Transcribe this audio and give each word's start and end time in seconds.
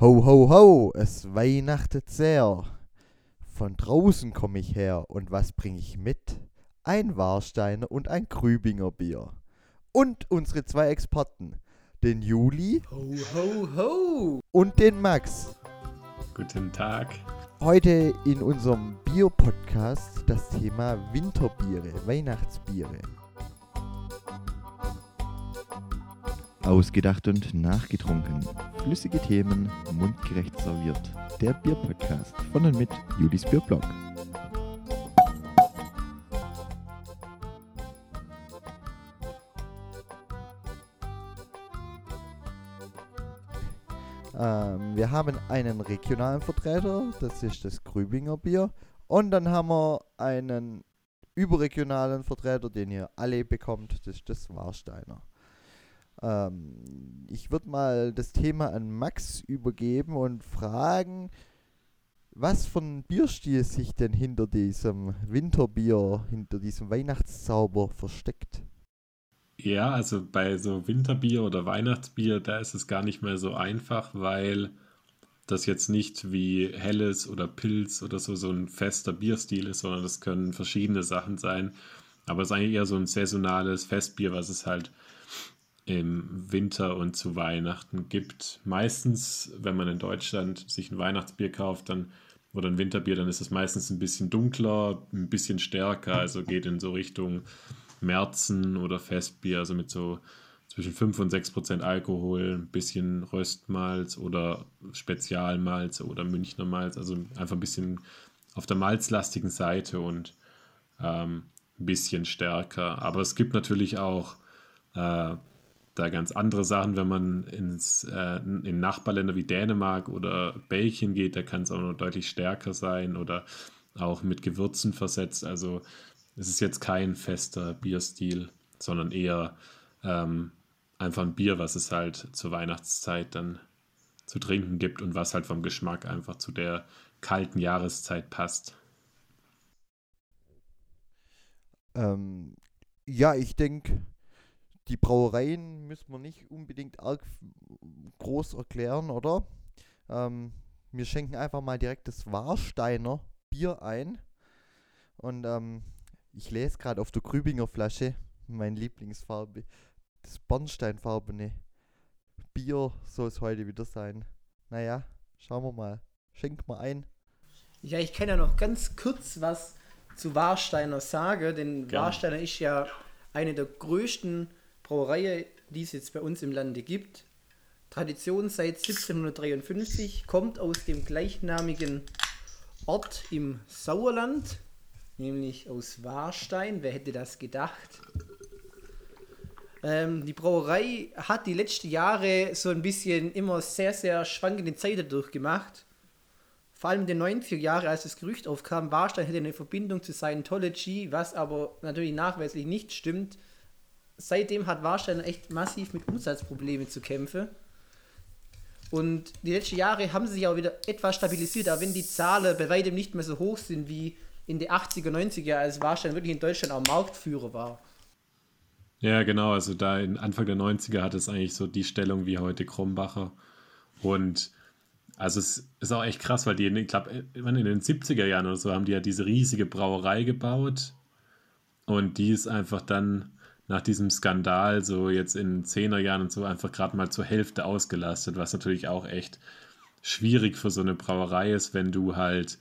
Ho, 0.00 0.24
ho, 0.24 0.48
ho, 0.48 0.92
es 0.94 1.34
weihnachtet 1.34 2.08
sehr. 2.08 2.64
Von 3.52 3.76
draußen 3.76 4.32
komm 4.32 4.56
ich 4.56 4.74
her 4.74 5.04
und 5.08 5.30
was 5.30 5.52
bring 5.52 5.76
ich 5.76 5.98
mit? 5.98 6.40
Ein 6.82 7.18
Warsteiner 7.18 7.92
und 7.92 8.08
ein 8.08 8.26
Grübinger 8.26 8.92
Bier. 8.92 9.34
Und 9.92 10.24
unsere 10.30 10.64
zwei 10.64 10.88
Experten, 10.88 11.56
den 12.02 12.22
Juli 12.22 12.80
Ho, 12.90 13.14
ho, 13.34 13.68
ho! 13.76 14.40
und 14.52 14.78
den 14.78 15.02
Max. 15.02 15.54
Guten 16.32 16.72
Tag. 16.72 17.08
Heute 17.60 18.14
in 18.24 18.40
unserem 18.40 18.96
Bier-Podcast 19.04 20.24
das 20.26 20.48
Thema 20.48 20.96
Winterbiere, 21.12 21.92
Weihnachtsbiere. 22.06 23.02
Ausgedacht 26.64 27.26
und 27.26 27.54
nachgetrunken. 27.54 28.46
Flüssige 28.82 29.18
Themen, 29.18 29.70
mundgerecht 29.92 30.58
serviert. 30.60 31.00
Der 31.40 31.54
Bier-Podcast 31.54 32.36
von 32.52 32.66
und 32.66 32.78
mit 32.78 32.90
Julis 33.18 33.44
Bierblog. 33.44 33.82
Ähm, 44.38 44.96
wir 44.96 45.10
haben 45.10 45.38
einen 45.48 45.80
regionalen 45.80 46.40
Vertreter, 46.42 47.10
das 47.20 47.42
ist 47.42 47.64
das 47.64 47.82
Grübinger 47.84 48.36
Bier. 48.36 48.70
Und 49.06 49.30
dann 49.30 49.48
haben 49.48 49.68
wir 49.68 50.00
einen 50.18 50.84
überregionalen 51.34 52.22
Vertreter, 52.22 52.68
den 52.68 52.90
ihr 52.90 53.10
alle 53.16 53.44
bekommt, 53.44 54.06
das 54.06 54.16
ist 54.16 54.28
das 54.28 54.48
Warsteiner. 54.50 55.22
Ähm, 56.22 57.26
ich 57.28 57.50
würde 57.50 57.68
mal 57.68 58.12
das 58.12 58.32
Thema 58.32 58.72
an 58.72 58.90
Max 58.90 59.40
übergeben 59.40 60.16
und 60.16 60.44
fragen, 60.44 61.30
was 62.32 62.74
ein 62.76 63.02
Bierstil 63.02 63.64
sich 63.64 63.94
denn 63.94 64.12
hinter 64.12 64.46
diesem 64.46 65.14
Winterbier, 65.26 66.24
hinter 66.30 66.58
diesem 66.58 66.90
Weihnachtszauber 66.90 67.88
versteckt. 67.88 68.62
Ja, 69.58 69.90
also 69.90 70.24
bei 70.24 70.56
so 70.56 70.86
Winterbier 70.88 71.42
oder 71.42 71.66
Weihnachtsbier, 71.66 72.40
da 72.40 72.58
ist 72.58 72.74
es 72.74 72.86
gar 72.86 73.02
nicht 73.02 73.22
mehr 73.22 73.36
so 73.36 73.54
einfach, 73.54 74.10
weil 74.14 74.70
das 75.46 75.66
jetzt 75.66 75.88
nicht 75.88 76.32
wie 76.32 76.68
Helles 76.72 77.28
oder 77.28 77.46
Pilz 77.46 78.02
oder 78.02 78.18
so 78.18 78.36
so 78.36 78.50
ein 78.50 78.68
fester 78.68 79.12
Bierstil 79.12 79.66
ist, 79.66 79.80
sondern 79.80 80.02
das 80.02 80.20
können 80.20 80.52
verschiedene 80.52 81.02
Sachen 81.02 81.38
sein. 81.38 81.74
Aber 82.26 82.42
es 82.42 82.48
ist 82.48 82.52
eigentlich 82.52 82.74
eher 82.74 82.86
so 82.86 82.96
ein 82.96 83.06
saisonales 83.06 83.84
Festbier, 83.84 84.32
was 84.32 84.48
es 84.48 84.66
halt 84.66 84.92
im 85.84 86.50
Winter 86.52 86.96
und 86.96 87.16
zu 87.16 87.36
Weihnachten 87.36 88.08
gibt. 88.08 88.60
Meistens, 88.64 89.52
wenn 89.58 89.76
man 89.76 89.88
in 89.88 89.98
Deutschland 89.98 90.70
sich 90.70 90.90
ein 90.90 90.98
Weihnachtsbier 90.98 91.50
kauft, 91.50 91.88
dann 91.88 92.12
oder 92.52 92.68
ein 92.68 92.78
Winterbier, 92.78 93.16
dann 93.16 93.28
ist 93.28 93.40
es 93.40 93.50
meistens 93.50 93.90
ein 93.90 93.98
bisschen 93.98 94.28
dunkler, 94.28 95.02
ein 95.12 95.28
bisschen 95.28 95.58
stärker, 95.58 96.16
also 96.16 96.42
geht 96.42 96.66
in 96.66 96.80
so 96.80 96.92
Richtung 96.92 97.42
Märzen 98.00 98.76
oder 98.76 98.98
Festbier, 98.98 99.58
also 99.58 99.74
mit 99.74 99.90
so 99.90 100.18
zwischen 100.66 100.92
5 100.92 101.18
und 101.18 101.30
6 101.30 101.50
Prozent 101.50 101.82
Alkohol, 101.82 102.54
ein 102.54 102.68
bisschen 102.68 103.24
Röstmalz 103.24 104.16
oder 104.16 104.64
Spezialmalz 104.92 106.00
oder 106.00 106.24
Münchner 106.24 106.64
Malz, 106.64 106.96
also 106.96 107.16
einfach 107.36 107.56
ein 107.56 107.60
bisschen 107.60 108.00
auf 108.54 108.66
der 108.66 108.76
malzlastigen 108.76 109.50
Seite 109.50 110.00
und 110.00 110.34
ähm, 111.00 111.44
ein 111.78 111.86
bisschen 111.86 112.24
stärker. 112.24 113.02
Aber 113.02 113.20
es 113.20 113.34
gibt 113.34 113.54
natürlich 113.54 113.98
auch 113.98 114.36
äh, 114.94 115.34
da 116.00 116.08
ganz 116.08 116.32
andere 116.32 116.64
Sachen, 116.64 116.96
wenn 116.96 117.08
man 117.08 117.44
ins, 117.44 118.04
äh, 118.04 118.36
in 118.36 118.80
Nachbarländer 118.80 119.36
wie 119.36 119.44
Dänemark 119.44 120.08
oder 120.08 120.54
Belgien 120.68 121.14
geht, 121.14 121.36
da 121.36 121.42
kann 121.42 121.62
es 121.62 121.70
auch 121.70 121.80
noch 121.80 121.92
deutlich 121.92 122.28
stärker 122.28 122.74
sein 122.74 123.16
oder 123.16 123.44
auch 123.98 124.22
mit 124.22 124.42
Gewürzen 124.42 124.92
versetzt. 124.92 125.44
Also 125.44 125.82
es 126.36 126.48
ist 126.48 126.60
jetzt 126.60 126.80
kein 126.80 127.14
fester 127.14 127.74
Bierstil, 127.74 128.48
sondern 128.78 129.12
eher 129.12 129.56
ähm, 130.02 130.52
einfach 130.98 131.22
ein 131.22 131.34
Bier, 131.34 131.58
was 131.58 131.76
es 131.76 131.92
halt 131.92 132.28
zur 132.32 132.50
Weihnachtszeit 132.50 133.34
dann 133.34 133.60
zu 134.26 134.38
trinken 134.38 134.78
gibt 134.78 135.02
und 135.02 135.14
was 135.14 135.34
halt 135.34 135.46
vom 135.46 135.62
Geschmack 135.62 136.06
einfach 136.06 136.36
zu 136.36 136.52
der 136.52 136.86
kalten 137.20 137.58
Jahreszeit 137.58 138.30
passt. 138.30 138.74
Ähm, 141.94 142.54
ja, 143.06 143.34
ich 143.34 143.56
denke, 143.56 144.06
die 144.88 144.96
Brauereien 144.96 145.86
müssen 145.86 146.12
wir 146.12 146.18
nicht 146.18 146.50
unbedingt 146.50 147.00
arg 147.00 147.22
groß 148.18 148.54
erklären, 148.54 149.10
oder? 149.10 149.46
Ähm, 150.08 150.52
wir 150.92 151.04
schenken 151.04 151.36
einfach 151.36 151.60
mal 151.60 151.78
direkt 151.78 152.08
das 152.08 152.26
Warsteiner 152.26 153.20
Bier 153.50 153.82
ein. 153.82 154.18
Und 155.16 155.44
ähm, 155.44 155.82
ich 156.32 156.50
lese 156.50 156.78
gerade 156.78 157.00
auf 157.00 157.10
der 157.12 157.22
Grübinger 157.22 157.66
Flasche, 157.66 158.14
meine 158.46 158.78
Lieblingsfarbe, 158.78 159.64
das 160.22 160.38
Bernsteinfarbene 160.38 161.52
Bier 162.54 162.92
soll 163.06 163.28
es 163.28 163.40
heute 163.40 163.66
wieder 163.66 163.84
sein. 163.84 164.24
Naja, 164.70 165.04
schauen 165.38 165.64
wir 165.64 165.72
mal. 165.72 166.00
Schenk 166.32 166.66
mal 166.68 166.78
ein. 166.78 167.06
Ja, 167.82 167.98
ich 167.98 168.12
kann 168.12 168.28
ja 168.28 168.36
noch 168.36 168.56
ganz 168.56 168.96
kurz 168.96 169.40
was 169.40 169.76
zu 170.16 170.34
Warsteiner 170.34 171.00
sagen, 171.00 171.54
denn 171.54 171.88
Gerne. 171.88 172.06
Warsteiner 172.06 172.38
ist 172.38 172.58
ja 172.58 172.86
eine 173.32 173.54
der 173.54 173.64
größten 173.64 174.50
Brauereien, 174.90 175.44
die 175.68 175.82
es 175.82 175.92
jetzt 175.92 176.12
bei 176.12 176.20
uns 176.20 176.42
im 176.42 176.50
Lande 176.50 176.82
gibt. 176.82 177.22
Tradition 177.90 178.48
seit 178.48 178.78
1753, 178.78 180.26
kommt 180.26 180.58
aus 180.58 180.84
dem 180.84 181.04
gleichnamigen 181.04 182.02
Ort 182.86 183.22
im 183.30 183.60
Sauerland, 183.68 184.58
nämlich 185.16 185.70
aus 185.70 186.02
Warstein. 186.02 186.82
Wer 186.82 186.90
hätte 186.90 187.12
das 187.12 187.38
gedacht? 187.38 188.00
Ähm, 189.84 190.26
die 190.26 190.32
Brauerei 190.32 191.12
hat 191.14 191.46
die 191.46 191.54
letzten 191.54 191.88
Jahre 191.88 192.56
so 192.56 192.70
ein 192.70 192.82
bisschen 192.82 193.30
immer 193.30 193.62
sehr, 193.62 193.94
sehr 193.94 194.24
schwankende 194.24 194.74
Zeiten 194.74 195.08
durchgemacht. 195.08 195.86
Vor 196.74 196.90
allem 196.90 197.02
in 197.02 197.06
den 197.06 197.22
90er 197.22 197.58
Jahren, 197.58 197.86
als 197.86 198.02
das 198.02 198.16
Gerücht 198.16 198.48
aufkam, 198.48 198.90
Warstein 198.90 199.26
hätte 199.26 199.38
eine 199.38 199.52
Verbindung 199.52 200.02
zu 200.02 200.12
Scientology, 200.12 201.12
was 201.12 201.34
aber 201.34 201.76
natürlich 201.80 202.12
nachweislich 202.12 202.66
nicht 202.66 202.92
stimmt. 202.92 203.38
Seitdem 204.20 204.66
hat 204.66 204.82
Warstein 204.82 205.20
echt 205.20 205.50
massiv 205.50 205.94
mit 205.94 206.06
Umsatzproblemen 206.06 206.88
zu 206.88 207.00
kämpfen. 207.00 207.48
Und 208.90 209.32
die 209.42 209.52
letzten 209.52 209.76
Jahre 209.76 210.12
haben 210.12 210.26
sie 210.26 210.34
sich 210.34 210.46
auch 210.46 210.56
wieder 210.56 210.72
etwas 210.86 211.16
stabilisiert, 211.16 211.70
auch 211.70 211.80
wenn 211.80 211.94
die 211.94 212.04
Zahlen 212.04 212.56
bei 212.58 212.68
weitem 212.68 212.94
nicht 212.94 213.14
mehr 213.14 213.24
so 213.24 213.38
hoch 213.38 213.56
sind 213.56 213.88
wie 213.88 214.16
in 214.46 214.58
den 214.58 214.68
80er, 214.68 215.10
90er, 215.10 215.54
als 215.54 215.80
Warstein 215.80 216.14
wirklich 216.14 216.32
in 216.32 216.40
Deutschland 216.40 216.72
auch 216.72 216.82
Marktführer 216.86 217.54
war. 217.54 217.78
Ja, 218.98 219.22
genau. 219.22 219.52
Also 219.52 219.72
da 219.72 219.94
Anfang 219.94 220.44
der 220.44 220.56
90er 220.56 221.00
hat 221.00 221.14
es 221.14 221.28
eigentlich 221.28 221.54
so 221.54 221.66
die 221.66 221.84
Stellung 221.84 222.26
wie 222.26 222.38
heute 222.38 222.66
Krombacher. 222.66 223.32
Und 224.02 224.50
also 225.16 225.40
es 225.40 225.66
ist 225.80 225.92
auch 225.92 226.04
echt 226.04 226.18
krass, 226.18 226.46
weil 226.46 226.56
die, 226.56 226.66
ich 226.66 226.88
glaube, 226.88 227.24
in 227.32 227.54
den 227.54 227.80
70er 227.80 228.26
Jahren 228.26 228.46
oder 228.46 228.56
so 228.56 228.72
haben 228.72 228.84
die 228.84 228.92
ja 228.92 229.00
diese 229.00 229.24
riesige 229.24 229.64
Brauerei 229.64 230.24
gebaut. 230.24 230.92
Und 231.86 232.18
die 232.18 232.30
ist 232.30 232.48
einfach 232.48 232.82
dann 232.82 233.30
nach 233.70 233.80
diesem 233.80 234.10
Skandal 234.10 234.84
so 234.84 235.10
jetzt 235.10 235.36
in 235.36 235.64
10er 235.64 235.98
Jahren 235.98 236.22
und 236.22 236.32
so 236.32 236.44
einfach 236.44 236.72
gerade 236.72 236.96
mal 236.96 237.08
zur 237.08 237.24
Hälfte 237.24 237.64
ausgelastet, 237.64 238.34
was 238.36 238.52
natürlich 238.52 238.88
auch 238.88 239.06
echt 239.06 239.38
schwierig 240.02 240.56
für 240.56 240.70
so 240.70 240.80
eine 240.80 240.94
Brauerei 240.94 241.52
ist, 241.52 241.72
wenn 241.72 241.92
du 241.92 242.16
halt 242.16 242.58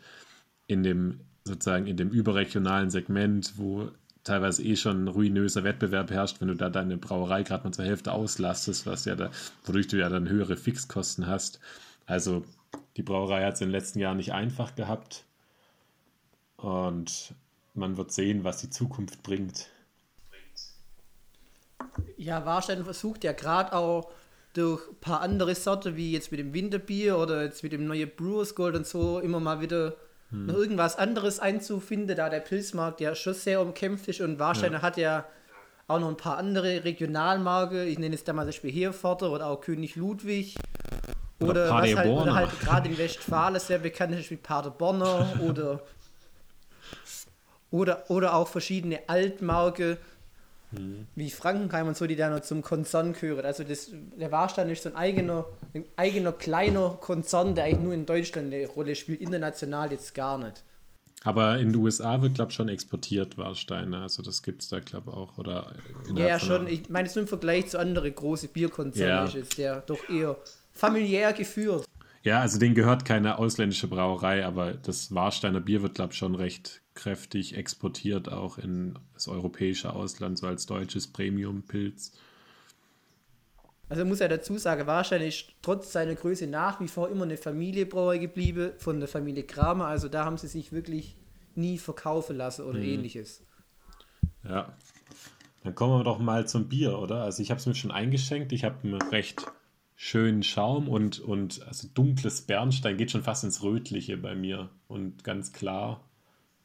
in 0.67 0.83
dem 0.83 1.21
sozusagen 1.45 1.87
in 1.87 1.97
dem 1.97 2.09
überregionalen 2.09 2.91
Segment, 2.91 3.53
wo 3.57 3.89
teilweise 4.23 4.61
eh 4.63 4.75
schon 4.75 5.05
ein 5.05 5.07
ruinöser 5.07 5.63
Wettbewerb 5.63 6.11
herrscht, 6.11 6.41
wenn 6.41 6.49
du 6.49 6.55
da 6.55 6.69
deine 6.69 6.97
Brauerei 6.97 7.41
gerade 7.41 7.63
mal 7.63 7.73
zur 7.73 7.85
Hälfte 7.85 8.11
auslastest, 8.11 8.85
was 8.85 9.05
ja 9.05 9.15
da, 9.15 9.31
wodurch 9.65 9.87
du 9.87 9.97
ja 9.97 10.09
dann 10.09 10.29
höhere 10.29 10.57
Fixkosten 10.57 11.25
hast. 11.25 11.59
Also 12.05 12.45
die 12.97 13.03
Brauerei 13.03 13.45
hat 13.45 13.55
es 13.55 13.61
in 13.61 13.69
den 13.69 13.75
letzten 13.75 13.97
Jahren 13.97 14.17
nicht 14.17 14.33
einfach 14.33 14.75
gehabt 14.75 15.25
und 16.57 17.33
man 17.73 17.97
wird 17.97 18.11
sehen, 18.11 18.43
was 18.43 18.61
die 18.61 18.69
Zukunft 18.69 19.23
bringt. 19.23 19.69
Ja, 22.19 22.45
Warstein 22.45 22.83
versucht 22.83 23.23
ja 23.23 23.31
gerade 23.31 23.71
auch 23.73 24.11
durch 24.53 24.81
ein 24.89 24.95
paar 24.99 25.21
andere 25.21 25.55
Sorte, 25.55 25.95
wie 25.95 26.11
jetzt 26.11 26.31
mit 26.31 26.39
dem 26.41 26.53
Winterbier 26.53 27.17
oder 27.17 27.43
jetzt 27.43 27.63
mit 27.63 27.71
dem 27.71 27.85
neuen 27.85 28.09
Brewers 28.13 28.55
Gold 28.55 28.75
und 28.75 28.85
so, 28.85 29.19
immer 29.19 29.39
mal 29.39 29.61
wieder 29.61 29.95
noch 30.31 30.55
irgendwas 30.55 30.97
anderes 30.97 31.39
einzufinden, 31.39 32.15
da 32.17 32.29
der 32.29 32.41
Pilzmarkt 32.41 32.99
ja 33.01 33.15
schon 33.15 33.33
sehr 33.33 33.61
umkämpft 33.61 34.09
ist 34.09 34.19
und 34.21 34.37
Warsteiner 34.37 34.77
Ja. 34.77 34.81
hat 34.81 34.97
ja 34.97 35.25
auch 35.87 35.99
noch 35.99 36.09
ein 36.09 36.17
paar 36.17 36.37
andere 36.37 36.83
Regionalmarke, 36.83 37.85
ich 37.85 37.97
nenne 37.97 38.15
es 38.15 38.25
da 38.25 38.33
mal 38.33 38.43
zum 38.43 38.49
Beispiel 38.49 38.71
Herforder 38.71 39.31
oder 39.31 39.47
auch 39.47 39.61
König 39.61 39.95
Ludwig. 39.95 40.55
Oder 41.39 41.49
Oder, 41.51 41.69
was 41.71 41.95
halt, 41.95 42.11
oder 42.11 42.35
halt 42.35 42.59
gerade 42.59 42.89
in 42.89 42.97
Westfalen 42.97 43.59
sehr 43.61 43.79
bekannt 43.79 44.13
ist 44.13 44.29
wie 44.29 44.35
Paderborner 44.35 45.25
oder, 45.41 45.81
oder, 47.71 48.03
oder 48.09 48.33
auch 48.35 48.47
verschiedene 48.49 48.99
Altmarke 49.07 49.97
Wie 51.15 51.31
Frankenheim 51.31 51.87
und 51.87 51.97
so, 51.97 52.05
die 52.05 52.15
da 52.15 52.29
noch 52.29 52.41
zum 52.41 52.61
Konzern 52.61 53.13
gehören. 53.13 53.45
Also 53.45 53.63
das, 53.63 53.89
der 53.91 54.31
Warstein 54.31 54.69
ist 54.69 54.83
so 54.83 54.89
ein 54.89 54.95
eigener, 54.95 55.45
ein 55.73 55.85
eigener 55.95 56.31
kleiner 56.31 56.97
Konzern, 57.01 57.55
der 57.55 57.65
eigentlich 57.65 57.83
nur 57.83 57.93
in 57.93 58.05
Deutschland 58.05 58.53
eine 58.53 58.67
Rolle 58.67 58.95
spielt, 58.95 59.21
international 59.21 59.91
jetzt 59.91 60.13
gar 60.13 60.37
nicht. 60.37 60.63
Aber 61.23 61.57
in 61.59 61.73
den 61.73 61.81
USA 61.81 62.21
wird, 62.21 62.35
glaube 62.35 62.51
ich, 62.51 62.55
schon 62.55 62.69
exportiert 62.69 63.37
Warsteine. 63.37 63.97
Also 63.99 64.23
das 64.23 64.41
gibt 64.41 64.61
es 64.61 64.69
da, 64.69 64.79
glaube 64.79 65.11
ich, 65.11 65.17
auch. 65.17 65.37
Oder 65.37 65.73
Ja, 66.15 66.27
ja, 66.27 66.39
schon. 66.39 66.67
Ich 66.67 66.89
meine, 66.89 67.09
so 67.09 67.19
im 67.19 67.27
Vergleich 67.27 67.67
zu 67.67 67.79
anderen 67.79 68.13
großen 68.13 68.49
Bierkonzernen 68.49 69.09
Ja. 69.09 69.23
ist 69.25 69.35
es 69.35 69.49
der 69.49 69.81
doch 69.81 70.07
eher 70.09 70.37
familiär 70.71 71.33
geführt. 71.33 71.85
Ja, 72.23 72.41
also 72.41 72.59
denen 72.59 72.75
gehört 72.75 73.05
keine 73.05 73.37
ausländische 73.37 73.87
Brauerei, 73.87 74.45
aber 74.45 74.73
das 74.73 75.13
Warsteiner 75.13 75.61
Bier 75.61 75.81
wird, 75.81 75.95
glaube 75.95 76.13
ich, 76.13 76.19
schon 76.19 76.35
recht 76.35 76.81
kräftig 76.99 77.55
exportiert, 77.55 78.29
auch 78.29 78.57
in 78.57 78.99
das 79.13 79.27
europäische 79.27 79.93
Ausland, 79.93 80.37
so 80.37 80.47
als 80.47 80.65
deutsches 80.65 81.07
Premium-Pilz. 81.07 82.11
Also 83.87 84.05
muss 84.05 84.19
ja 84.19 84.27
dazu 84.27 84.57
sagen, 84.57 84.85
Warstein 84.85 85.21
ist 85.21 85.45
trotz 85.61 85.91
seiner 85.91 86.13
Größe 86.13 86.45
nach 86.45 86.79
wie 86.79 86.87
vor 86.87 87.09
immer 87.09 87.23
eine 87.23 87.37
Familienbrauerei 87.37 88.19
geblieben 88.19 88.73
von 88.77 88.99
der 88.99 89.07
Familie 89.07 89.43
Kramer. 89.43 89.87
Also 89.87 90.09
da 90.09 90.25
haben 90.25 90.37
sie 90.37 90.47
sich 90.47 90.71
wirklich 90.71 91.15
nie 91.55 91.77
verkaufen 91.77 92.37
lassen 92.37 92.65
oder 92.65 92.79
ähnliches. 92.79 93.41
Ja. 94.43 94.75
Dann 95.63 95.75
kommen 95.75 95.99
wir 95.99 96.03
doch 96.03 96.19
mal 96.19 96.47
zum 96.47 96.69
Bier, 96.69 96.99
oder? 96.99 97.23
Also 97.23 97.41
ich 97.41 97.49
habe 97.49 97.59
es 97.59 97.65
mir 97.65 97.75
schon 97.75 97.91
eingeschenkt. 97.91 98.51
Ich 98.51 98.63
habe 98.63 98.75
einen 98.83 99.01
recht 99.01 99.45
schönen 99.95 100.43
Schaum 100.43 100.87
und, 100.87 101.19
und 101.19 101.65
also 101.67 101.87
dunkles 101.93 102.43
Bernstein 102.43 102.95
geht 102.95 103.11
schon 103.11 103.23
fast 103.23 103.43
ins 103.43 103.63
Rötliche 103.63 104.17
bei 104.17 104.35
mir 104.35 104.69
und 104.87 105.23
ganz 105.23 105.51
klar 105.51 106.08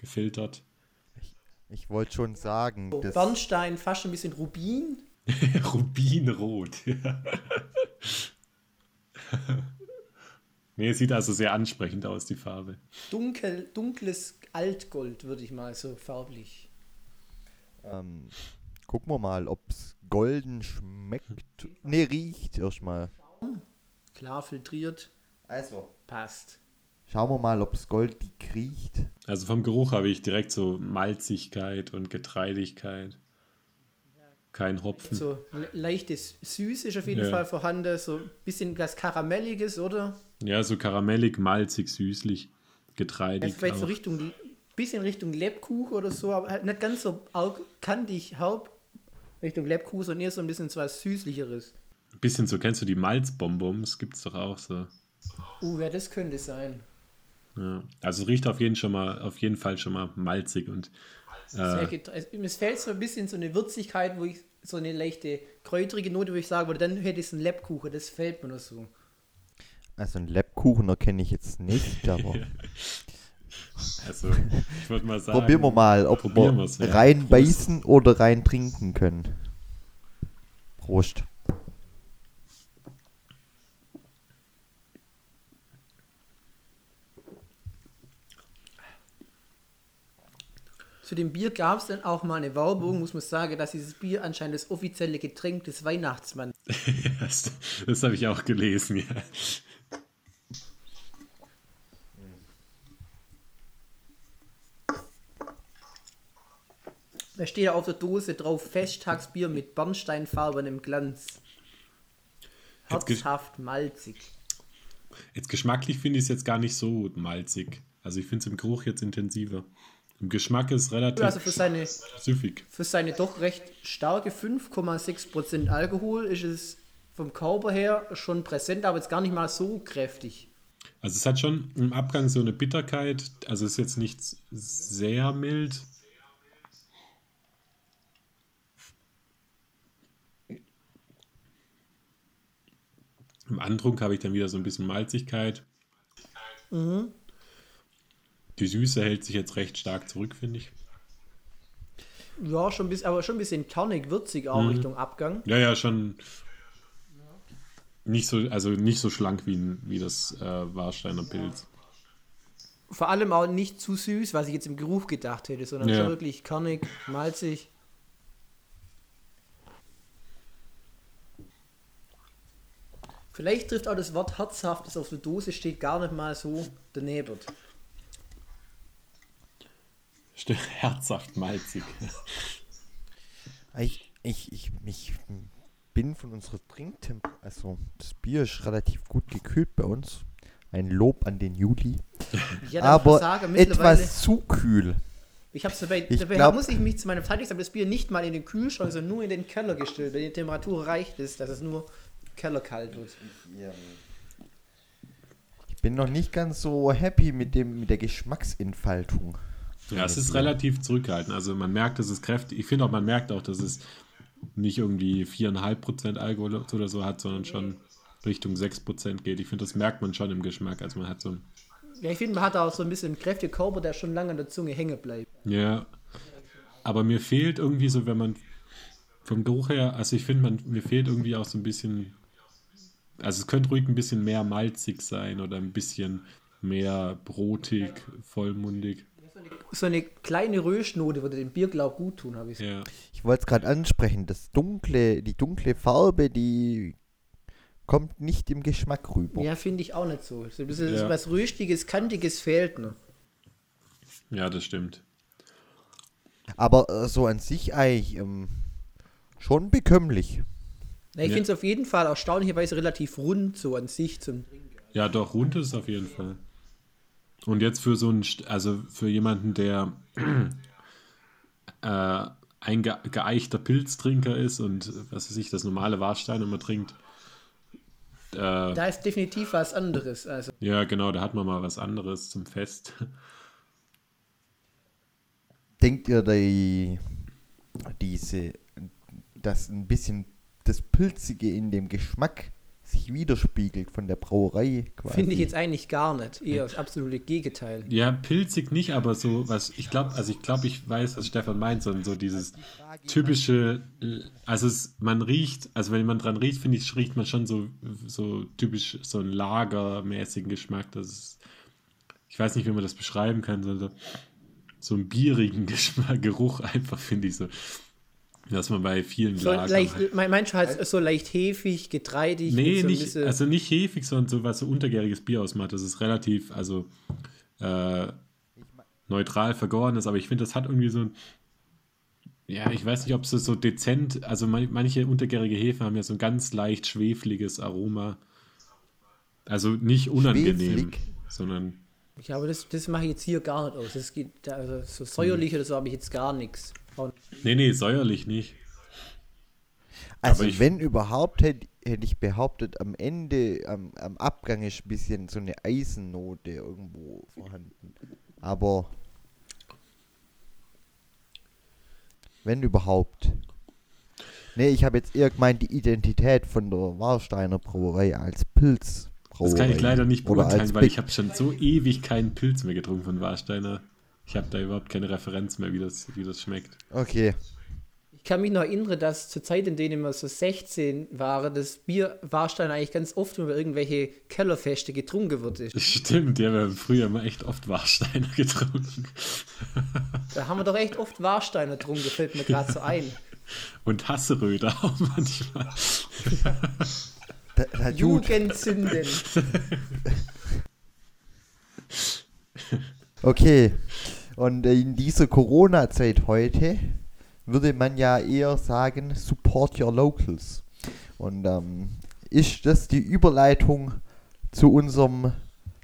gefiltert. 0.05 0.63
Ich 1.71 1.89
wollte 1.89 2.13
schon 2.13 2.35
sagen, 2.37 2.91
So, 2.93 3.01
das, 3.01 3.15
Bernstein 3.15 3.79
fast 3.79 4.05
ein 4.05 4.11
bisschen 4.11 4.35
Rubin. 4.35 4.99
Rubinrot. 5.73 6.87
Ja. 6.87 7.23
nee, 10.77 10.93
sieht 10.93 11.11
also 11.11 11.33
sehr 11.33 11.53
ansprechend 11.53 12.05
aus, 12.07 12.27
die 12.27 12.35
Farbe. 12.35 12.79
Dunkel, 13.11 13.71
dunkles 13.73 14.39
Altgold, 14.53 15.25
würde 15.25 15.43
ich 15.43 15.51
mal 15.51 15.75
so 15.75 15.97
farblich. 15.97 16.69
ähm, 17.83 18.29
gucken 18.87 19.11
wir 19.11 19.19
mal, 19.19 19.49
ob 19.49 19.61
es 19.69 19.97
golden 20.11 20.63
schmeckt. 20.63 21.67
Ne, 21.83 22.09
riecht 22.11 22.59
erstmal. 22.59 23.11
Klar 24.15 24.43
filtriert, 24.43 25.11
Also, 25.49 25.89
passt. 26.07 26.61
Schauen 27.07 27.31
wir 27.31 27.39
mal, 27.39 27.61
ob 27.63 27.75
es 27.75 27.89
goldig 27.89 28.31
riecht. 28.55 29.01
Also 29.27 29.47
vom 29.47 29.63
Geruch 29.63 29.93
habe 29.93 30.09
ich 30.09 30.23
direkt 30.23 30.53
so 30.53 30.79
Malzigkeit 30.79 31.93
und 31.95 32.11
Getreidigkeit. 32.11 33.17
Kein 34.53 34.85
Hopfen. 34.85 35.17
So 35.17 35.39
le 35.53 35.69
leichtes 35.73 36.37
Süß 36.43 36.85
ist 36.85 36.97
auf 36.97 37.09
jeden 37.09 37.25
Ja. 37.25 37.31
Fall 37.31 37.45
vorhanden. 37.45 37.99
So 37.99 38.19
ein 38.19 38.31
bisschen 38.45 38.79
was 38.79 38.95
Karamelliges, 38.95 39.79
oder? 39.81 40.15
Ja, 40.43 40.63
so 40.63 40.77
karamellig, 40.77 41.39
malzig, 41.39 41.89
süßlich, 41.89 42.45
Ja, 42.45 42.51
getreidig. 42.95 43.55
vielleicht 43.55 43.77
so 43.79 43.87
auch. 43.87 43.89
Richtung, 43.89 44.31
bisschen 44.77 45.03
Richtung 45.03 45.33
Lebkuchen 45.33 45.95
oder 45.97 46.13
so, 46.13 46.33
aber 46.33 46.49
halt 46.51 46.65
nicht 46.65 46.79
ganz 46.79 47.03
so 47.03 47.23
arg 47.33 47.61
kantig, 47.81 48.39
Haupt 48.39 48.71
Richtung 49.43 49.67
Lebkuchen, 49.67 50.05
sondern 50.05 50.21
eher 50.23 50.31
so 50.31 50.41
ein 50.41 50.47
bisschen 50.47 50.69
so 50.69 50.79
was 50.81 51.03
Süßlicheres. 51.03 51.75
Ein 52.13 52.21
bisschen 52.21 52.47
so, 52.47 52.59
kennst 52.59 52.81
du 52.81 52.87
die 52.87 52.95
Malzbonbons? 52.95 53.99
Gibt's 53.99 54.23
doch 54.23 54.35
auch 54.35 54.59
so. 54.59 54.87
Uh, 55.63 55.81
ja, 55.81 55.89
das 55.91 56.11
könnte 56.11 56.39
sein. 56.39 56.79
Ja. 57.57 57.83
Also 58.03 58.23
es 58.23 58.29
riecht 58.29 58.47
auf 58.47 58.61
jeden, 58.61 58.77
schon 58.77 58.93
mal, 58.93 59.21
auf 59.23 59.39
jeden 59.39 59.57
Fall 59.57 59.79
schon 59.79 59.93
mal 59.93 60.11
malzig 60.17 60.69
und 60.69 60.91
äh, 61.55 62.01
es- 62.43 62.57
fällt 62.57 62.81
so 62.81 62.91
ein 62.91 62.99
bisschen 62.99 63.29
so 63.29 63.37
eine 63.37 63.55
Würzigkeit, 63.55 64.19
wo 64.19 64.25
ich 64.25 64.39
so 64.63 64.77
eine 64.77 64.93
leichte 64.93 65.41
kräutrige 65.63 66.11
Note, 66.11 66.33
wo 66.33 66.37
ich 66.37 66.49
sagen 66.49 66.69
würde, 66.69 66.81
dann 66.89 66.97
hätte 66.97 67.21
ich 67.21 67.33
einen 67.33 67.43
Lebkuchen, 67.43 67.93
das 67.93 68.09
fällt 68.09 68.43
mir 68.43 68.49
noch 68.49 68.59
so. 68.59 68.89
Also 69.97 70.19
einen 70.19 70.29
Lebkuchen 70.29 70.89
erkenne 70.89 71.23
ich 71.23 71.31
jetzt 71.31 71.61
nicht, 71.61 72.09
aber 72.09 72.35
also 74.07 74.31
ich 74.31 74.91
würde 74.91 75.07
mal 75.07 75.21
sagen. 75.21 75.39
probieren 75.39 75.63
wir 75.63 75.71
mal, 75.71 76.07
ob 76.07 76.25
wir 76.25 76.87
ja. 76.87 76.93
reinbeißen 76.93 77.85
oder 77.85 78.19
rein 78.19 78.43
trinken 78.45 78.95
können. 78.95 79.29
Prost. 80.79 81.25
Zu 91.05 91.15
dem 91.15 91.33
Bier 91.35 91.51
gab 91.51 91.81
es 91.81 91.87
dann 91.89 92.03
auch 92.03 92.23
mal 92.23 92.37
eine 92.37 92.55
Werbung, 92.55 92.99
muss 92.99 93.13
man 93.13 93.21
sagen, 93.21 93.59
dass 93.59 93.73
dieses 93.73 93.93
Bier 93.93 94.25
anscheinend 94.25 94.55
das 94.55 94.71
offizielle 94.71 95.19
Getränk 95.19 95.65
des 95.65 95.85
Weihnachtsmanns 95.85 96.57
das 97.21 97.53
das 97.87 98.03
habe 98.03 98.15
ich 98.15 98.27
auch 98.27 98.43
gelesen, 98.47 98.97
ja. 98.97 99.05
Da 107.37 107.47
steht 107.47 107.65
ja 107.65 107.75
auf 107.75 107.85
der 107.85 107.95
Dose 107.95 108.33
drauf 108.33 108.63
Festtagsbier 108.63 109.49
mit 109.51 109.75
bernsteinfarbenem 109.75 110.81
Glanz. 110.81 111.43
Herzhaft, 112.85 113.59
malzig. 113.59 114.17
Jetzt 115.35 115.49
geschmacklich 115.49 115.99
finde 115.99 116.19
ich 116.19 116.25
es 116.25 116.29
jetzt 116.29 116.45
gar 116.45 116.59
nicht 116.59 116.77
so 116.77 117.11
malzig. 117.15 117.83
Also 118.03 118.21
ich 118.21 118.27
finde 118.27 118.45
es 118.45 118.47
im 118.47 118.57
Geruch 118.57 118.85
jetzt 118.85 119.03
intensiver. 119.03 119.65
Im 120.25 120.31
Geschmack 120.31 120.71
ist 120.71 120.91
relativ 120.91 121.23
Also 121.23 121.39
für 121.39 121.51
seine, 121.51 121.87
süffig. 121.87 122.65
für 122.71 122.83
seine 122.83 123.13
doch 123.13 123.41
recht 123.41 123.63
starke 123.83 124.31
5,6% 124.31 125.69
Alkohol 125.69 126.25
ist 126.25 126.45
es 126.45 126.79
vom 127.15 127.35
Körper 127.35 127.71
her 127.71 128.07
schon 128.15 128.43
präsent, 128.43 128.87
aber 128.87 128.97
jetzt 128.97 129.11
gar 129.11 129.21
nicht 129.21 129.35
mal 129.35 129.51
so 129.51 129.81
kräftig. 129.81 130.49
Also 131.03 131.19
es 131.19 131.27
hat 131.27 131.39
schon 131.39 131.71
im 131.75 131.93
Abgang 131.93 132.31
so 132.31 132.41
eine 132.41 132.55
Bitterkeit. 132.55 133.31
Also 133.49 133.67
es 133.67 133.73
ist 133.73 133.77
jetzt 133.77 133.99
nicht 133.99 134.19
sehr 134.51 135.33
mild. 135.35 135.83
Im 143.51 143.61
Antrunk 143.61 144.01
habe 144.01 144.15
ich 144.15 144.21
dann 144.21 144.33
wieder 144.33 144.49
so 144.49 144.57
ein 144.57 144.63
bisschen 144.63 144.87
Malzigkeit. 144.87 145.63
Die 148.59 148.67
Süße 148.67 149.03
hält 149.03 149.25
sich 149.25 149.35
jetzt 149.35 149.57
recht 149.57 149.79
stark 149.79 150.09
zurück, 150.09 150.35
finde 150.37 150.59
ich. 150.59 150.71
Ja, 152.43 152.71
schon 152.71 152.87
ein 152.87 152.89
bisschen, 152.89 153.07
aber 153.07 153.23
schon 153.23 153.37
ein 153.37 153.39
bisschen 153.39 153.67
kernig, 153.67 154.11
würzig 154.11 154.49
auch 154.49 154.69
Richtung 154.69 154.97
Abgang. 154.97 155.43
Ja, 155.45 155.59
ja, 155.59 155.77
schon 155.77 156.17
nicht 158.05 158.27
so, 158.27 158.39
also 158.51 158.71
nicht 158.71 159.01
so 159.01 159.11
schlank 159.11 159.47
wie, 159.47 159.77
wie 159.83 159.99
das 159.99 160.37
äh, 160.41 160.75
Warsteiner 160.75 161.25
Pilz. 161.25 161.67
Vor 162.91 163.09
allem 163.09 163.33
auch 163.33 163.47
nicht 163.47 163.81
zu 163.81 163.97
süß, 163.97 164.35
was 164.35 164.47
ich 164.49 164.55
jetzt 164.55 164.67
im 164.67 164.77
Geruch 164.77 165.07
gedacht 165.07 165.49
hätte, 165.49 165.65
sondern 165.67 165.89
Ja. 165.89 165.97
schon 165.97 166.09
wirklich 166.09 166.45
kernig, 166.45 166.87
malzig. 167.07 167.71
Vielleicht 173.33 173.69
trifft 173.69 173.89
auch 173.89 173.97
das 173.97 174.15
Wort 174.15 174.39
herzhaft, 174.39 174.87
das 174.87 174.97
auf 174.97 175.09
der 175.09 175.19
Dose 175.19 175.51
steht, 175.51 175.81
gar 175.81 175.99
nicht 175.99 176.13
mal 176.13 176.37
so 176.37 176.69
daneben. 176.93 177.37
Stimmt, 180.35 180.61
Herzhaft 180.81 181.37
malzig. 181.37 181.83
Ich, 183.79 184.13
ich, 184.23 184.53
ich, 184.53 184.71
ich 184.85 185.13
bin 185.93 186.15
von 186.15 186.33
unserer 186.33 186.59
Trinktemp... 186.69 187.29
Also, 187.43 187.79
das 187.99 188.15
Bier 188.15 188.43
ist 188.43 188.65
relativ 188.67 189.05
gut 189.09 189.29
gekühlt 189.29 189.75
bei 189.77 189.85
uns. 189.85 190.21
Ein 190.73 190.89
Lob 190.91 191.27
an 191.27 191.39
den 191.39 191.55
Juli. 191.55 191.97
Ich 192.67 192.75
hätte 192.75 192.85
aber 192.85 193.21
mittlerweile, 193.49 194.03
etwas 194.03 194.23
zu 194.23 194.39
kühl. 194.39 194.97
ich 195.53 195.65
hab's 195.65 195.79
dabei, 195.79 196.07
ich 196.09 196.19
dabei 196.19 196.35
glaub- 196.37 196.55
muss 196.55 196.69
ich 196.69 196.79
mich 196.81 196.99
zu 196.99 197.07
meinem 197.07 197.23
Verteidigung 197.23 197.49
sagen, 197.51 197.59
das 197.61 197.71
Bier 197.71 197.87
nicht 197.87 198.11
mal 198.11 198.25
in 198.25 198.33
den 198.33 198.45
Kühlschrank, 198.45 198.91
sondern 198.91 199.11
nur 199.15 199.23
in 199.23 199.31
den 199.31 199.47
Keller 199.47 199.77
gestellt. 199.77 200.15
Wenn 200.15 200.23
die 200.23 200.33
Temperatur 200.33 200.85
reicht 200.87 201.19
ist, 201.21 201.39
dass 201.39 201.49
es 201.51 201.61
nur 201.61 201.87
kellerkalt 202.35 202.97
wird. 202.97 203.11
Ich 205.69 205.81
bin 205.83 205.95
noch 205.95 206.09
nicht 206.09 206.33
ganz 206.33 206.61
so 206.61 206.93
happy 206.93 207.31
mit, 207.31 207.55
dem, 207.55 207.81
mit 207.81 207.91
der 207.91 207.99
Geschmacksentfaltung. 207.99 209.39
Ja, 209.91 210.05
es 210.05 210.17
ist 210.17 210.35
relativ 210.35 210.81
zurückhaltend. 210.81 211.35
Also 211.35 211.55
man 211.55 211.73
merkt, 211.73 211.99
dass 211.99 212.09
es 212.09 212.23
kräftig. 212.23 212.59
Ich 212.59 212.67
finde 212.67 212.85
auch, 212.85 212.91
man 212.91 213.05
merkt 213.05 213.33
auch, 213.33 213.43
dass 213.43 213.61
es 213.61 213.81
nicht 214.57 214.79
irgendwie 214.79 215.25
4,5% 215.25 216.17
Alkohol 216.17 216.55
oder 216.55 216.89
so 216.89 217.05
hat, 217.05 217.21
sondern 217.21 217.45
schon 217.45 217.77
Richtung 218.25 218.55
6% 218.55 219.23
geht. 219.23 219.41
Ich 219.41 219.49
finde, 219.49 219.65
das 219.65 219.75
merkt 219.75 220.03
man 220.03 220.15
schon 220.15 220.31
im 220.31 220.43
Geschmack. 220.43 220.83
Also 220.83 221.01
man 221.01 221.09
hat 221.09 221.21
so 221.21 221.31
ein. 221.31 221.43
Ja, 222.01 222.11
ich 222.11 222.19
finde, 222.19 222.35
man 222.35 222.45
hat 222.45 222.57
auch 222.57 222.73
so 222.73 222.83
ein 222.83 222.89
bisschen 222.89 223.13
einen 223.13 223.19
kräftigen 223.19 223.53
Körper, 223.53 223.81
der 223.81 223.93
schon 223.93 224.15
lange 224.15 224.31
an 224.31 224.37
der 224.37 224.49
Zunge 224.49 224.73
hängen 224.73 224.99
bleibt. 225.01 225.31
Ja. 225.45 225.87
Aber 226.83 227.05
mir 227.05 227.21
fehlt 227.21 227.59
irgendwie 227.59 227.89
so, 227.89 228.07
wenn 228.07 228.19
man 228.19 228.37
vom 229.23 229.45
Geruch 229.45 229.71
her, 229.71 229.95
also 229.97 230.17
ich 230.17 230.25
finde, 230.25 230.43
man, 230.43 230.61
mir 230.67 230.83
fehlt 230.83 231.09
irgendwie 231.09 231.37
auch 231.37 231.45
so 231.45 231.59
ein 231.59 231.63
bisschen. 231.63 232.15
Also 233.19 233.41
es 233.41 233.47
könnte 233.47 233.69
ruhig 233.69 233.87
ein 233.89 233.95
bisschen 233.95 234.25
mehr 234.25 234.43
malzig 234.45 235.01
sein 235.01 235.41
oder 235.41 235.57
ein 235.57 235.73
bisschen 235.73 236.27
mehr 236.61 237.19
brotig, 237.25 237.93
vollmundig. 238.23 239.07
So 239.73 239.87
eine 239.87 240.03
kleine 240.03 240.63
Röschnote 240.63 241.23
würde 241.23 241.37
dem 241.37 241.51
Bierglaub 241.51 241.97
gut 241.97 242.19
tun, 242.19 242.37
habe 242.37 242.53
ich 242.53 242.61
Ja. 242.61 242.85
Ich 243.13 243.25
wollte 243.25 243.41
es 243.41 243.47
gerade 243.47 243.67
ansprechen, 243.67 244.27
das 244.27 244.51
dunkle, 244.53 245.23
die 245.23 245.35
dunkle 245.37 245.75
Farbe, 245.75 246.31
die 246.31 246.95
kommt 247.87 248.21
nicht 248.21 248.49
im 248.51 248.63
Geschmack 248.63 249.15
rüber. 249.17 249.43
Ja, 249.43 249.57
finde 249.57 249.83
ich 249.83 249.93
auch 249.95 250.07
nicht 250.07 250.23
so. 250.23 250.49
So 250.51 250.63
ein 250.63 250.67
bisschen 250.69 250.95
Ja. 250.95 251.09
was 251.09 251.29
Röstiges, 251.29 251.87
Kantiges 251.87 252.41
fehlt 252.41 252.79
noch. 252.79 252.95
ja, 254.31 254.49
das 254.49 254.65
stimmt. 254.65 255.03
Aber 256.57 256.89
äh, 256.89 257.09
so 257.09 257.27
an 257.27 257.39
sich 257.41 257.75
eigentlich 257.75 258.17
ähm, 258.17 258.49
schon 259.39 259.71
bekömmlich. 259.71 260.43
Na, 261.17 261.23
ich 261.25 261.31
Ja. 261.31 261.35
finde 261.35 261.53
es 261.53 261.59
auf 261.59 261.65
jeden 261.65 261.85
Fall 261.87 262.07
erstaunlicherweise 262.07 262.77
relativ 262.77 263.19
rund 263.19 263.57
so 263.57 263.75
an 263.77 263.89
sich 263.89 264.21
zum 264.21 264.47
Trinken. 264.47 264.77
Ja, 264.93 265.09
doch, 265.09 265.35
rund 265.35 265.57
ist 265.57 265.69
es 265.69 265.75
auf 265.75 265.89
jeden 265.89 266.07
Fall. 266.07 266.37
Und 267.47 267.61
jetzt 267.61 267.81
für 267.81 267.97
so 267.97 268.09
einen, 268.09 268.25
also 268.47 268.83
für 268.89 269.09
jemanden, 269.09 269.55
der 269.55 269.93
äh, 271.83 272.27
ein 272.61 272.83
ge 272.83 272.95
geeichter 273.11 273.59
Pilztrinker 273.59 274.37
ist 274.37 274.61
und 274.61 274.93
was 275.11 275.31
weiß 275.31 275.37
ich, 275.37 275.51
das 275.51 275.65
normale 275.65 276.01
Warstein 276.01 276.41
immer 276.41 276.59
trinkt, 276.59 276.95
äh, 278.35 278.75
Da 278.75 278.87
ist 278.87 279.03
definitiv 279.03 279.53
was 279.53 279.75
anderes. 279.75 280.27
Also, 280.27 280.53
ja, 280.61 280.85
genau, 280.85 281.13
da 281.13 281.21
hat 281.21 281.35
man 281.35 281.47
mal 281.47 281.63
was 281.63 281.79
anderes 281.79 282.31
zum 282.31 282.47
Fest. 282.47 282.93
Denkt 285.83 286.09
ihr, 286.09 286.23
die, 286.23 286.99
diese, 288.01 288.55
dass 289.35 289.69
ein 289.69 289.87
bisschen 289.87 290.27
das 290.65 290.81
Pilzige 290.81 291.55
in 291.55 291.71
dem 291.71 291.89
Geschmack 291.89 292.53
sich 292.95 293.13
widerspiegelt 293.13 293.91
von 293.91 294.07
der 294.07 294.17
Brauerei 294.17 294.87
quasi? 294.97 295.15
finde 295.15 295.33
ich 295.35 295.39
jetzt 295.39 295.55
eigentlich 295.55 295.89
gar 295.89 296.17
nicht. 296.17 296.41
Eher 296.43 296.63
das 296.63 296.77
absolute 296.77 297.21
Gegenteil. 297.21 297.85
Ja, 297.89 298.13
pilzig 298.13 298.73
nicht, 298.73 298.93
aber 298.93 299.15
so 299.15 299.49
was, 299.49 299.73
ich 299.77 299.91
glaube, 299.91 300.15
also 300.15 300.33
ich 300.33 300.41
glaube, 300.41 300.67
ich 300.67 300.89
weiß, 300.89 301.17
was 301.17 301.27
Stefan 301.27 301.59
meint, 301.59 301.83
sondern 301.83 302.05
so 302.05 302.15
dieses 302.15 302.53
typische, 303.07 303.83
also 304.47 304.67
es, 304.67 304.97
man 304.99 305.23
riecht, 305.23 305.69
also 305.75 305.93
wenn 305.93 306.07
man 306.07 306.19
dran 306.19 306.37
riecht, 306.37 306.63
finde 306.63 306.79
ich, 306.79 306.97
riecht 306.97 307.17
man 307.17 307.27
schon 307.27 307.47
so, 307.47 307.69
so 308.07 308.45
typisch 308.57 308.99
so 309.03 309.19
einen 309.19 309.33
lagermäßigen 309.33 310.49
Geschmack. 310.49 310.91
Das 310.93 311.09
ist, 311.09 311.39
ich 312.29 312.39
weiß 312.39 312.57
nicht, 312.57 312.67
wie 312.67 312.73
man 312.73 312.83
das 312.83 312.95
beschreiben 312.95 313.43
kann, 313.43 313.63
sondern 313.63 313.91
so, 313.91 313.97
so 314.79 314.95
einen 314.95 315.09
bierigen 315.09 315.67
Geschmack, 315.67 316.23
Geruch 316.23 316.61
einfach, 316.61 316.99
finde 316.99 317.29
ich 317.29 317.37
so. 317.37 317.49
Was 318.51 318.69
man 318.69 318.83
bei 318.83 319.03
vielen 319.03 319.39
So 319.39 319.51
Lagern 319.51 319.71
leicht, 319.71 319.95
hat. 319.95 320.15
mein, 320.15 320.31
meinst 320.31 320.53
du 320.53 320.59
halt 320.59 320.87
so 320.87 320.99
leicht 320.99 321.33
hefig, 321.33 321.89
getreidig? 321.89 322.53
Nee, 322.55 322.83
so 322.83 322.87
nicht, 322.87 323.17
also 323.17 323.47
nicht 323.47 323.71
hefig, 323.71 324.07
sondern 324.07 324.29
so 324.29 324.43
was 324.45 324.59
so 324.59 324.67
untergäriges 324.67 325.23
Bier 325.23 325.41
ausmacht. 325.41 325.73
Das 325.73 325.83
ist 325.83 326.01
relativ, 326.01 326.53
also 326.53 326.87
äh, 327.61 328.09
neutral 329.09 329.55
vergoren 329.55 329.97
ist, 329.97 330.07
aber 330.07 330.19
ich 330.19 330.29
finde, 330.29 330.45
das 330.45 330.55
hat 330.55 330.67
irgendwie 330.67 330.91
so 330.91 331.01
ein, 331.01 331.15
ja, 332.47 332.71
ich 332.71 332.85
weiß 332.85 333.07
nicht, 333.07 333.15
ob 333.15 333.25
es 333.25 333.31
so 333.31 333.55
dezent, 333.55 334.23
also 334.25 334.47
man, 334.47 334.69
manche 334.71 335.07
untergärige 335.07 335.57
Hefe 335.57 335.85
haben 335.85 335.97
ja 335.97 336.03
so 336.03 336.13
ein 336.13 336.19
ganz 336.19 336.53
leicht 336.53 336.87
schwefliges 336.87 337.59
Aroma. 337.61 338.19
Also 339.47 339.71
nicht 339.71 340.11
unangenehm, 340.11 340.79
Schweflig? 340.79 340.99
sondern 341.29 341.75
Ja, 342.23 342.37
aber 342.37 342.47
das, 342.47 342.69
das 342.69 342.89
mache 342.89 343.05
ich 343.05 343.11
jetzt 343.11 343.23
hier 343.23 343.41
gar 343.41 343.65
nicht 343.67 343.77
aus. 343.77 343.95
Das 343.95 344.13
geht, 344.13 344.49
also 344.49 344.83
so 344.85 345.05
säuerlich 345.07 345.55
oder 345.55 345.65
so 345.65 345.75
habe 345.75 345.89
ich 345.89 345.95
jetzt 345.95 346.11
gar 346.11 346.33
nichts. 346.35 346.75
Nee, 347.43 347.55
nee, 347.55 347.73
säuerlich 347.73 348.27
nicht. 348.27 348.55
Also 350.21 350.45
ich- 350.45 350.59
wenn 350.59 350.79
überhaupt, 350.81 351.43
hätte 351.43 351.67
hätte 351.87 352.05
ich 352.07 352.17
behauptet, 352.19 352.81
am 352.81 352.95
Ende, 352.95 353.61
am, 353.67 353.93
am 353.97 354.17
Abgang 354.17 354.63
ist 354.63 354.87
ein 354.87 354.89
bisschen 354.89 355.29
so 355.29 355.39
eine 355.39 355.53
Eisennote 355.65 356.51
irgendwo 356.53 357.27
vorhanden. 357.35 357.93
Aber 358.41 358.89
wenn 362.45 362.63
überhaupt. 362.63 363.33
Nee, 364.57 364.69
ich 364.69 364.85
habe 364.85 364.99
jetzt 364.99 365.17
eher 365.17 365.31
gemeint, 365.31 365.63
die 365.63 365.77
Identität 365.77 366.47
von 366.47 366.71
der 366.71 366.99
Warsteiner 366.99 367.59
Brauerei 367.59 368.17
als 368.17 368.45
Pilzbrauerei. 368.45 369.51
Das 369.51 369.55
kann 369.59 369.71
ich 369.73 369.81
leider 369.81 370.05
nicht 370.05 370.25
beurteilen, 370.25 370.73
weil 370.75 370.85
ich 370.85 370.97
habe 370.99 371.11
schon 371.11 371.33
so 371.35 371.53
ewig 371.53 372.03
keinen 372.03 372.35
Pilz 372.35 372.63
mehr 372.65 372.75
getrunken 372.75 373.03
von 373.05 373.21
Warsteiner. 373.21 373.83
Ich 374.27 374.37
habe 374.37 374.47
da 374.51 374.59
überhaupt 374.59 374.89
keine 374.89 375.09
Referenz 375.11 375.59
mehr, 375.59 375.73
wie 375.73 375.79
das, 375.79 376.07
wie 376.15 376.25
das 376.25 376.41
schmeckt. 376.41 376.77
Okay. 376.91 377.35
Ich 378.13 378.25
kann 378.25 378.41
mich 378.41 378.53
noch 378.53 378.63
erinnern, 378.63 378.99
dass 378.99 379.29
zur 379.29 379.43
Zeit, 379.43 379.67
in 379.67 379.77
denen 379.77 380.01
wir 380.01 380.13
so 380.15 380.27
16 380.27 381.09
waren, 381.11 381.55
das 381.55 381.77
Bier 381.77 382.19
Warstein 382.23 382.71
eigentlich 382.71 382.91
ganz 382.91 383.19
oft 383.19 383.37
über 383.37 383.55
irgendwelche 383.55 384.09
Kellerfeste 384.31 384.95
getrunken 384.95 385.43
wurde. 385.43 385.69
Stimmt, 385.79 386.39
ja, 386.39 386.51
wir 386.51 386.61
haben 386.63 386.77
früher 386.77 387.11
mal 387.11 387.27
echt 387.27 387.45
oft 387.45 387.69
Warsteiner 387.69 388.29
getrunken. 388.35 389.07
Da 390.35 390.49
haben 390.49 390.59
wir 390.59 390.65
doch 390.65 390.75
echt 390.77 390.97
oft 390.97 391.23
Warsteiner 391.23 391.77
getrunken, 391.77 392.05
fällt 392.05 392.35
mir 392.35 392.45
gerade 392.45 392.73
so 392.73 392.81
ein. 392.81 393.05
Und 393.85 394.09
Hasseröder 394.09 394.75
auch 394.83 394.99
manchmal. 394.99 395.69
Da, 397.57 397.63
da, 397.71 397.91
gut. 397.93 398.01
Jugendsünden. 398.01 399.07
Okay. 403.25 403.73
Und 404.37 404.67
in 404.67 404.97
dieser 404.97 405.27
Corona-Zeit 405.27 406.27
heute 406.27 406.79
würde 407.47 407.73
man 407.73 407.97
ja 407.97 408.19
eher 408.19 408.59
sagen, 408.59 409.15
support 409.15 409.81
your 409.81 409.93
locals. 409.93 410.63
Und 411.19 411.47
ähm, 411.47 411.89
ist 412.31 412.67
das 412.67 412.89
die 412.89 412.99
Überleitung 412.99 413.93
zu 414.51 414.73
unserem 414.73 415.33